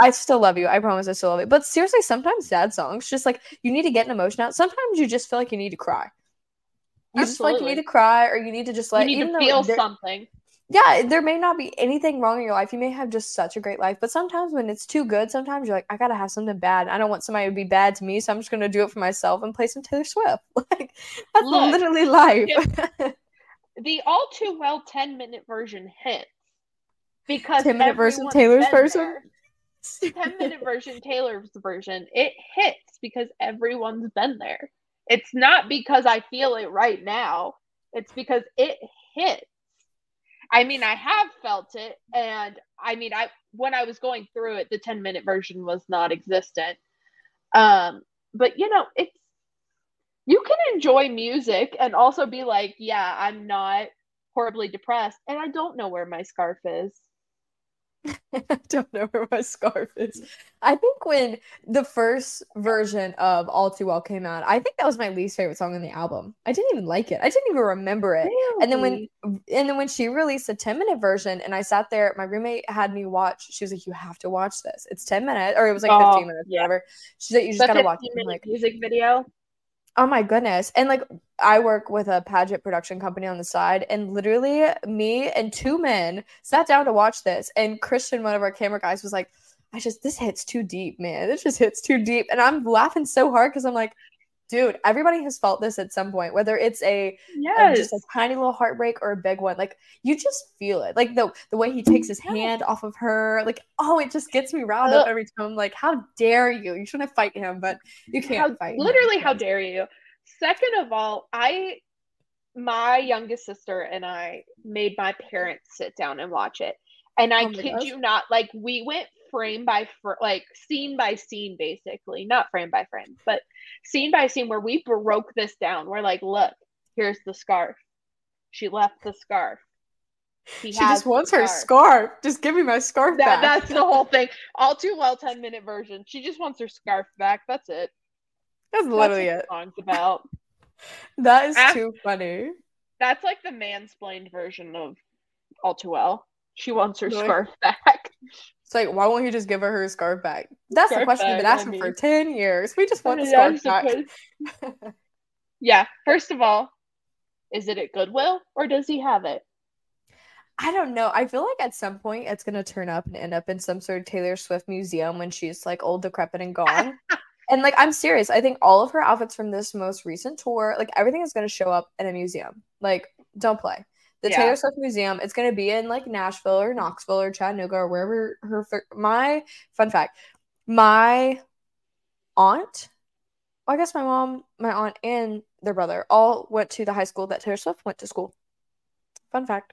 I 0.00 0.10
still 0.10 0.40
love 0.40 0.58
you. 0.58 0.66
I 0.66 0.78
promise 0.78 1.08
I 1.08 1.12
still 1.12 1.30
love 1.30 1.40
you. 1.40 1.46
But 1.46 1.64
seriously, 1.64 2.02
sometimes 2.02 2.46
sad 2.46 2.72
songs, 2.72 3.08
just 3.08 3.26
like 3.26 3.40
you 3.62 3.72
need 3.72 3.82
to 3.82 3.90
get 3.90 4.06
an 4.06 4.12
emotion 4.12 4.42
out. 4.42 4.54
Sometimes 4.54 4.98
you 4.98 5.06
just 5.06 5.28
feel 5.28 5.38
like 5.38 5.52
you 5.52 5.58
need 5.58 5.70
to 5.70 5.76
cry. 5.76 6.10
You 7.14 7.22
Absolutely. 7.22 7.26
just 7.26 7.38
feel 7.38 7.52
like 7.52 7.60
you 7.60 7.66
need 7.66 7.82
to 7.82 7.90
cry 7.90 8.28
or 8.28 8.36
you 8.36 8.52
need 8.52 8.66
to 8.66 8.72
just 8.72 8.92
like 8.92 9.08
you 9.08 9.24
need 9.24 9.32
to 9.32 9.38
feel 9.38 9.64
something. 9.64 10.26
Yeah, 10.70 11.02
there 11.06 11.20
may 11.20 11.36
not 11.38 11.58
be 11.58 11.78
anything 11.78 12.20
wrong 12.20 12.38
in 12.38 12.44
your 12.44 12.54
life. 12.54 12.72
You 12.72 12.78
may 12.78 12.90
have 12.90 13.10
just 13.10 13.34
such 13.34 13.58
a 13.58 13.60
great 13.60 13.78
life. 13.78 13.98
But 14.00 14.10
sometimes 14.10 14.54
when 14.54 14.70
it's 14.70 14.86
too 14.86 15.04
good, 15.04 15.30
sometimes 15.30 15.68
you're 15.68 15.76
like, 15.76 15.84
I 15.90 15.98
gotta 15.98 16.14
have 16.14 16.30
something 16.30 16.58
bad. 16.58 16.88
I 16.88 16.96
don't 16.96 17.10
want 17.10 17.24
somebody 17.24 17.46
to 17.46 17.54
be 17.54 17.64
bad 17.64 17.94
to 17.96 18.04
me, 18.04 18.20
so 18.20 18.32
I'm 18.32 18.38
just 18.40 18.50
gonna 18.50 18.70
do 18.70 18.82
it 18.82 18.90
for 18.90 18.98
myself 18.98 19.42
and 19.42 19.54
play 19.54 19.66
some 19.66 19.82
Taylor 19.82 20.04
Swift. 20.04 20.42
Like 20.56 20.94
that's 21.34 21.44
Look, 21.44 21.72
literally 21.72 22.06
life. 22.06 22.48
the 23.76 24.02
all 24.06 24.28
too 24.32 24.56
well 24.58 24.82
10 24.86 25.18
minute 25.18 25.44
version 25.46 25.92
hits 26.02 26.26
because 27.26 27.64
10 27.64 27.76
minute 27.76 27.96
version 27.96 28.26
Taylor's 28.30 28.66
version. 28.70 29.16
10 30.00 30.38
minute 30.38 30.60
version, 30.64 31.00
Taylor's 31.00 31.50
version, 31.56 32.06
it 32.12 32.32
hits 32.54 32.98
because 33.00 33.28
everyone's 33.40 34.10
been 34.14 34.38
there. 34.38 34.70
It's 35.08 35.34
not 35.34 35.68
because 35.68 36.06
I 36.06 36.20
feel 36.30 36.54
it 36.54 36.70
right 36.70 37.02
now, 37.02 37.54
it's 37.92 38.12
because 38.12 38.42
it 38.56 38.78
hits. 39.14 39.42
I 40.52 40.64
mean, 40.64 40.82
I 40.82 40.94
have 40.94 41.28
felt 41.40 41.74
it, 41.74 41.96
and 42.14 42.58
I 42.82 42.94
mean, 42.94 43.14
I 43.14 43.28
when 43.52 43.74
I 43.74 43.84
was 43.84 43.98
going 43.98 44.26
through 44.32 44.56
it, 44.56 44.68
the 44.70 44.78
10 44.78 45.02
minute 45.02 45.24
version 45.24 45.64
was 45.64 45.82
not 45.88 46.12
existent. 46.12 46.78
Um, 47.54 48.02
but 48.34 48.58
you 48.58 48.68
know, 48.68 48.84
it's 48.96 49.16
you 50.26 50.42
can 50.46 50.56
enjoy 50.74 51.08
music 51.08 51.76
and 51.80 51.94
also 51.94 52.26
be 52.26 52.44
like, 52.44 52.76
yeah, 52.78 53.16
I'm 53.18 53.46
not 53.46 53.88
horribly 54.34 54.68
depressed, 54.68 55.18
and 55.26 55.38
I 55.38 55.48
don't 55.48 55.76
know 55.76 55.88
where 55.88 56.06
my 56.06 56.22
scarf 56.22 56.58
is. 56.64 56.92
I 58.32 58.58
don't 58.68 58.92
know 58.92 59.06
where 59.06 59.28
my 59.30 59.40
scarf 59.42 59.90
is. 59.96 60.22
I 60.60 60.74
think 60.74 61.04
when 61.04 61.38
the 61.66 61.84
first 61.84 62.42
version 62.56 63.14
of 63.14 63.48
All 63.48 63.70
Too 63.70 63.86
Well 63.86 64.00
came 64.00 64.26
out, 64.26 64.42
I 64.46 64.58
think 64.58 64.76
that 64.78 64.86
was 64.86 64.98
my 64.98 65.10
least 65.10 65.36
favorite 65.36 65.56
song 65.56 65.74
on 65.74 65.82
the 65.82 65.90
album. 65.90 66.34
I 66.44 66.52
didn't 66.52 66.70
even 66.72 66.86
like 66.86 67.12
it. 67.12 67.20
I 67.22 67.28
didn't 67.28 67.50
even 67.50 67.62
remember 67.62 68.16
it. 68.16 68.24
Really? 68.24 68.62
And 68.62 68.72
then 68.72 68.80
when 68.80 69.08
and 69.24 69.68
then 69.68 69.76
when 69.76 69.88
she 69.88 70.08
released 70.08 70.48
a 70.48 70.54
10 70.54 70.78
minute 70.78 71.00
version 71.00 71.40
and 71.40 71.54
I 71.54 71.62
sat 71.62 71.90
there, 71.90 72.14
my 72.16 72.24
roommate 72.24 72.68
had 72.68 72.92
me 72.92 73.06
watch. 73.06 73.52
She 73.52 73.64
was 73.64 73.72
like, 73.72 73.86
You 73.86 73.92
have 73.92 74.18
to 74.20 74.30
watch 74.30 74.62
this. 74.62 74.86
It's 74.90 75.04
10 75.04 75.24
minutes, 75.24 75.58
or 75.58 75.68
it 75.68 75.72
was 75.72 75.82
like 75.82 75.92
15 75.92 76.04
oh, 76.04 76.26
minutes, 76.26 76.48
yeah. 76.48 76.62
whatever. 76.62 76.82
She 77.18 77.34
said 77.34 77.44
you 77.44 77.52
just 77.52 77.66
gotta 77.66 77.82
watch 77.82 78.00
it. 78.02 78.26
Like 78.26 78.44
music 78.46 78.76
video. 78.80 79.24
Oh 79.96 80.06
my 80.06 80.22
goodness. 80.22 80.72
And 80.74 80.88
like 80.88 81.02
I 81.38 81.58
work 81.58 81.90
with 81.90 82.08
a 82.08 82.22
pageant 82.22 82.62
production 82.62 82.98
company 82.98 83.26
on 83.26 83.36
the 83.38 83.44
side 83.44 83.84
and 83.90 84.12
literally 84.12 84.66
me 84.86 85.28
and 85.30 85.52
two 85.52 85.78
men 85.78 86.24
sat 86.42 86.66
down 86.66 86.86
to 86.86 86.92
watch 86.92 87.24
this 87.24 87.50
and 87.56 87.80
Christian 87.80 88.22
one 88.22 88.34
of 88.34 88.42
our 88.42 88.52
camera 88.52 88.80
guys 88.80 89.02
was 89.02 89.12
like 89.12 89.28
I 89.74 89.80
just 89.80 90.02
this 90.02 90.18
hits 90.18 90.44
too 90.44 90.62
deep, 90.62 90.98
man. 91.00 91.28
This 91.28 91.42
just 91.42 91.58
hits 91.58 91.80
too 91.80 92.02
deep 92.02 92.26
and 92.30 92.40
I'm 92.40 92.64
laughing 92.64 93.04
so 93.06 93.30
hard 93.30 93.52
cuz 93.52 93.64
I'm 93.66 93.74
like 93.74 93.92
dude, 94.52 94.78
everybody 94.84 95.22
has 95.22 95.38
felt 95.38 95.62
this 95.62 95.78
at 95.78 95.94
some 95.94 96.12
point 96.12 96.34
whether 96.34 96.58
it's 96.58 96.82
a, 96.82 97.18
yes. 97.34 97.78
a 97.78 97.80
just 97.80 97.92
a 97.94 98.00
tiny 98.12 98.34
little 98.34 98.52
heartbreak 98.52 99.00
or 99.00 99.12
a 99.12 99.16
big 99.16 99.40
one. 99.40 99.56
Like 99.56 99.78
you 100.02 100.14
just 100.14 100.44
feel 100.58 100.82
it. 100.82 100.94
Like 100.94 101.14
the 101.14 101.32
the 101.50 101.56
way 101.56 101.72
he 101.72 101.82
takes 101.82 102.06
his 102.06 102.20
hand 102.20 102.62
off 102.62 102.82
of 102.82 102.94
her, 102.96 103.42
like 103.46 103.60
oh, 103.78 103.98
it 103.98 104.10
just 104.10 104.30
gets 104.30 104.52
me 104.52 104.64
riled 104.64 104.92
up 104.92 105.06
every 105.06 105.24
time. 105.24 105.46
I'm 105.46 105.56
like 105.56 105.72
how 105.74 106.04
dare 106.18 106.52
you? 106.52 106.74
You 106.74 106.84
shouldn't 106.84 107.14
fight 107.14 107.34
him, 107.34 107.60
but 107.60 107.78
you 108.06 108.20
can't 108.20 108.50
how, 108.50 108.56
fight. 108.56 108.78
Literally, 108.78 109.16
him. 109.16 109.22
how 109.22 109.32
dare 109.32 109.60
you? 109.60 109.86
Second 110.38 110.84
of 110.84 110.92
all, 110.92 111.30
I 111.32 111.78
my 112.54 112.98
youngest 112.98 113.46
sister 113.46 113.80
and 113.80 114.04
I 114.04 114.44
made 114.62 114.96
my 114.98 115.14
parents 115.30 115.70
sit 115.70 115.96
down 115.96 116.20
and 116.20 116.30
watch 116.30 116.60
it. 116.60 116.76
And 117.18 117.32
I 117.32 117.44
oh 117.44 117.50
kid 117.50 117.72
gosh. 117.72 117.84
you 117.84 117.98
not, 117.98 118.24
like 118.30 118.50
we 118.54 118.84
went 118.86 119.06
frame 119.32 119.64
by 119.64 119.88
fr- 120.00 120.12
like 120.20 120.44
scene 120.68 120.96
by 120.96 121.16
scene 121.16 121.56
basically, 121.58 122.24
not 122.24 122.50
frame 122.52 122.70
by 122.70 122.86
frame, 122.90 123.16
but 123.26 123.40
scene 123.84 124.12
by 124.12 124.28
scene 124.28 124.48
where 124.48 124.60
we 124.60 124.84
broke 124.86 125.34
this 125.34 125.56
down. 125.56 125.88
We're 125.88 126.00
like, 126.00 126.22
look, 126.22 126.52
here's 126.94 127.18
the 127.26 127.34
scarf. 127.34 127.74
She 128.52 128.68
left 128.68 129.02
the 129.02 129.12
scarf. 129.12 129.58
He 130.60 130.72
she 130.72 130.78
just 130.78 131.06
wants 131.06 131.30
scarf. 131.30 131.42
her 131.42 131.46
scarf. 131.48 132.10
Just 132.22 132.42
give 132.42 132.54
me 132.54 132.62
my 132.62 132.78
scarf 132.78 133.16
that, 133.18 133.40
back. 133.40 133.42
That's 133.42 133.72
the 133.72 133.80
whole 133.80 134.04
thing. 134.12 134.28
All 134.54 134.76
too 134.76 134.96
well, 134.98 135.16
10 135.16 135.40
minute 135.40 135.64
version. 135.64 136.04
She 136.06 136.22
just 136.22 136.38
wants 136.38 136.60
her 136.60 136.68
scarf 136.68 137.06
back. 137.18 137.42
That's 137.48 137.68
it. 137.68 137.90
That's 138.72 138.86
literally 138.86 139.26
That's 139.26 139.44
it. 139.44 139.48
Song's 139.50 139.74
about. 139.78 140.28
that 141.18 141.50
is 141.50 141.56
ah. 141.58 141.72
too 141.72 141.92
funny. 142.02 142.50
That's 143.00 143.24
like 143.24 143.42
the 143.42 143.50
mansplained 143.50 144.30
version 144.30 144.76
of 144.76 144.96
All 145.62 145.74
Too 145.74 145.90
Well. 145.90 146.26
She 146.54 146.72
wants 146.72 147.00
her 147.00 147.08
really? 147.08 147.24
scarf 147.24 147.48
back. 147.60 148.10
It's 148.64 148.74
like, 148.74 148.94
why 148.94 149.06
won't 149.06 149.26
you 149.26 149.30
just 149.30 149.48
give 149.48 149.60
her 149.60 149.70
her 149.70 149.86
scarf 149.90 150.22
back? 150.22 150.48
That's 150.70 150.88
scarf 150.88 151.02
the 151.02 151.04
question 151.04 151.28
we've 151.28 151.36
been 151.36 151.44
asking 151.44 151.68
I 151.68 151.72
mean. 151.72 151.80
for 151.82 151.92
10 151.92 152.34
years. 152.34 152.72
We 152.74 152.86
just 152.86 153.04
want 153.04 153.20
the 153.20 153.26
scarf 153.60 153.62
back. 153.62 153.84
yeah, 155.60 155.84
first 156.06 156.30
of 156.30 156.40
all, 156.40 156.70
is 157.52 157.68
it 157.68 157.76
at 157.76 157.92
Goodwill 157.92 158.40
or 158.54 158.66
does 158.66 158.86
he 158.86 159.02
have 159.02 159.26
it? 159.26 159.42
I 160.58 160.72
don't 160.72 160.94
know. 160.94 161.10
I 161.12 161.26
feel 161.26 161.42
like 161.42 161.60
at 161.60 161.74
some 161.74 161.98
point 161.98 162.28
it's 162.28 162.44
going 162.44 162.54
to 162.54 162.64
turn 162.64 162.88
up 162.88 163.04
and 163.04 163.14
end 163.14 163.34
up 163.34 163.50
in 163.50 163.58
some 163.58 163.82
sort 163.82 164.00
of 164.00 164.06
Taylor 164.06 164.36
Swift 164.36 164.66
museum 164.68 165.18
when 165.18 165.30
she's 165.30 165.66
like 165.66 165.82
old, 165.82 166.00
decrepit, 166.00 166.40
and 166.40 166.54
gone. 166.54 166.98
And 167.50 167.60
like 167.60 167.74
I'm 167.76 167.92
serious. 167.92 168.30
I 168.30 168.40
think 168.40 168.56
all 168.62 168.82
of 168.82 168.92
her 168.92 169.02
outfits 169.02 169.34
from 169.34 169.50
this 169.50 169.74
most 169.74 170.06
recent 170.06 170.38
tour, 170.38 170.76
like 170.78 170.88
everything 170.96 171.20
is 171.20 171.34
going 171.34 171.46
to 171.46 171.52
show 171.52 171.70
up 171.70 171.90
in 171.98 172.06
a 172.06 172.12
museum. 172.12 172.62
Like 172.80 173.08
don't 173.36 173.60
play. 173.60 173.84
The 174.22 174.30
yeah. 174.30 174.36
Taylor 174.36 174.56
Swift 174.56 174.78
Museum, 174.78 175.20
it's 175.22 175.32
going 175.32 175.50
to 175.50 175.56
be 175.56 175.70
in 175.70 175.88
like 175.88 176.06
Nashville 176.06 176.60
or 176.60 176.74
Knoxville 176.74 177.20
or 177.20 177.30
Chattanooga 177.32 177.74
or 177.74 177.88
wherever 177.88 178.38
her 178.42 178.66
my 178.94 179.42
fun 179.76 179.90
fact. 179.90 180.16
My 180.66 181.40
aunt, 182.36 182.88
well, 183.66 183.74
I 183.74 183.76
guess 183.76 183.94
my 183.94 184.02
mom, 184.02 184.44
my 184.58 184.72
aunt 184.72 184.98
and 185.02 185.42
their 185.60 185.74
brother 185.74 186.06
all 186.08 186.46
went 186.50 186.70
to 186.70 186.84
the 186.84 186.92
high 186.92 187.04
school 187.04 187.26
that 187.28 187.40
Taylor 187.40 187.56
Swift 187.56 187.84
went 187.84 187.98
to 187.98 188.06
school. 188.06 188.32
Fun 189.32 189.46
fact. 189.46 189.72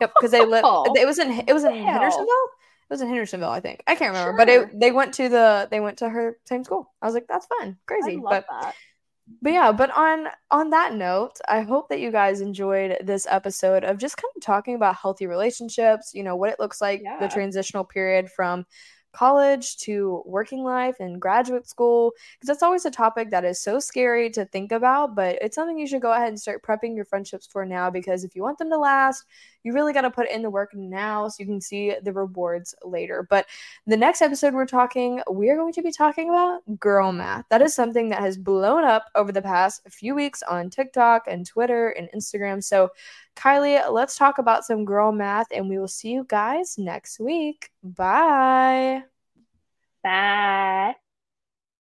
Yep, 0.00 0.12
because 0.14 0.30
they 0.30 0.44
lived. 0.44 0.66
It 0.96 1.06
was 1.06 1.18
in 1.18 1.30
it 1.30 1.52
was 1.52 1.64
in 1.64 1.74
Hendersonville. 1.74 2.26
It 2.26 2.94
was 2.94 3.00
in 3.00 3.08
Hendersonville, 3.08 3.50
I 3.50 3.60
think. 3.60 3.82
I 3.86 3.94
can't 3.94 4.12
remember, 4.12 4.32
sure. 4.32 4.36
but 4.36 4.48
it, 4.48 4.80
they 4.80 4.90
went 4.90 5.14
to 5.14 5.28
the 5.28 5.68
they 5.70 5.80
went 5.80 5.98
to 5.98 6.08
her 6.08 6.38
same 6.44 6.64
school. 6.64 6.92
I 7.00 7.06
was 7.06 7.14
like, 7.14 7.26
that's 7.28 7.46
fun, 7.46 7.78
crazy, 7.86 8.16
but 8.16 8.46
that. 8.50 8.74
But 9.42 9.52
yeah. 9.52 9.72
But 9.72 9.90
on 9.96 10.26
on 10.50 10.70
that 10.70 10.94
note, 10.94 11.38
I 11.48 11.60
hope 11.62 11.88
that 11.88 12.00
you 12.00 12.10
guys 12.10 12.40
enjoyed 12.40 12.98
this 13.02 13.26
episode 13.28 13.84
of 13.84 13.98
just 13.98 14.16
kind 14.16 14.32
of 14.36 14.42
talking 14.42 14.74
about 14.74 14.96
healthy 14.96 15.26
relationships. 15.26 16.12
You 16.14 16.22
know 16.22 16.36
what 16.36 16.50
it 16.50 16.60
looks 16.60 16.80
like, 16.80 17.00
yeah. 17.02 17.18
the 17.18 17.28
transitional 17.28 17.84
period 17.84 18.30
from 18.30 18.66
college 19.12 19.76
to 19.78 20.22
working 20.24 20.62
life 20.62 20.96
and 21.00 21.20
graduate 21.20 21.68
school 21.68 22.12
because 22.38 22.46
that's 22.46 22.62
always 22.62 22.84
a 22.84 22.90
topic 22.90 23.30
that 23.30 23.44
is 23.44 23.60
so 23.60 23.80
scary 23.80 24.30
to 24.30 24.44
think 24.46 24.70
about 24.70 25.16
but 25.16 25.36
it's 25.42 25.56
something 25.56 25.78
you 25.78 25.86
should 25.86 26.00
go 26.00 26.12
ahead 26.12 26.28
and 26.28 26.40
start 26.40 26.62
prepping 26.62 26.94
your 26.94 27.04
friendships 27.04 27.46
for 27.46 27.66
now 27.66 27.90
because 27.90 28.22
if 28.22 28.36
you 28.36 28.42
want 28.42 28.56
them 28.58 28.70
to 28.70 28.78
last 28.78 29.24
you 29.62 29.72
really 29.72 29.92
got 29.92 30.02
to 30.02 30.10
put 30.10 30.30
in 30.30 30.42
the 30.42 30.50
work 30.50 30.74
now 30.74 31.28
so 31.28 31.36
you 31.38 31.46
can 31.46 31.60
see 31.60 31.94
the 32.02 32.12
rewards 32.12 32.74
later. 32.84 33.26
But 33.28 33.46
the 33.86 33.96
next 33.96 34.22
episode 34.22 34.54
we're 34.54 34.66
talking, 34.66 35.20
we 35.30 35.50
are 35.50 35.56
going 35.56 35.72
to 35.74 35.82
be 35.82 35.92
talking 35.92 36.30
about 36.30 36.60
girl 36.78 37.12
math. 37.12 37.44
That 37.50 37.62
is 37.62 37.74
something 37.74 38.08
that 38.10 38.20
has 38.20 38.36
blown 38.36 38.84
up 38.84 39.06
over 39.14 39.32
the 39.32 39.42
past 39.42 39.82
few 39.88 40.14
weeks 40.14 40.42
on 40.42 40.70
TikTok 40.70 41.24
and 41.26 41.46
Twitter 41.46 41.90
and 41.90 42.08
Instagram. 42.14 42.62
So, 42.62 42.90
Kylie, 43.36 43.90
let's 43.90 44.16
talk 44.16 44.38
about 44.38 44.64
some 44.64 44.84
girl 44.84 45.12
math 45.12 45.48
and 45.52 45.68
we 45.68 45.78
will 45.78 45.88
see 45.88 46.10
you 46.10 46.24
guys 46.28 46.76
next 46.78 47.20
week. 47.20 47.70
Bye. 47.82 49.02
Bye. 50.02 50.94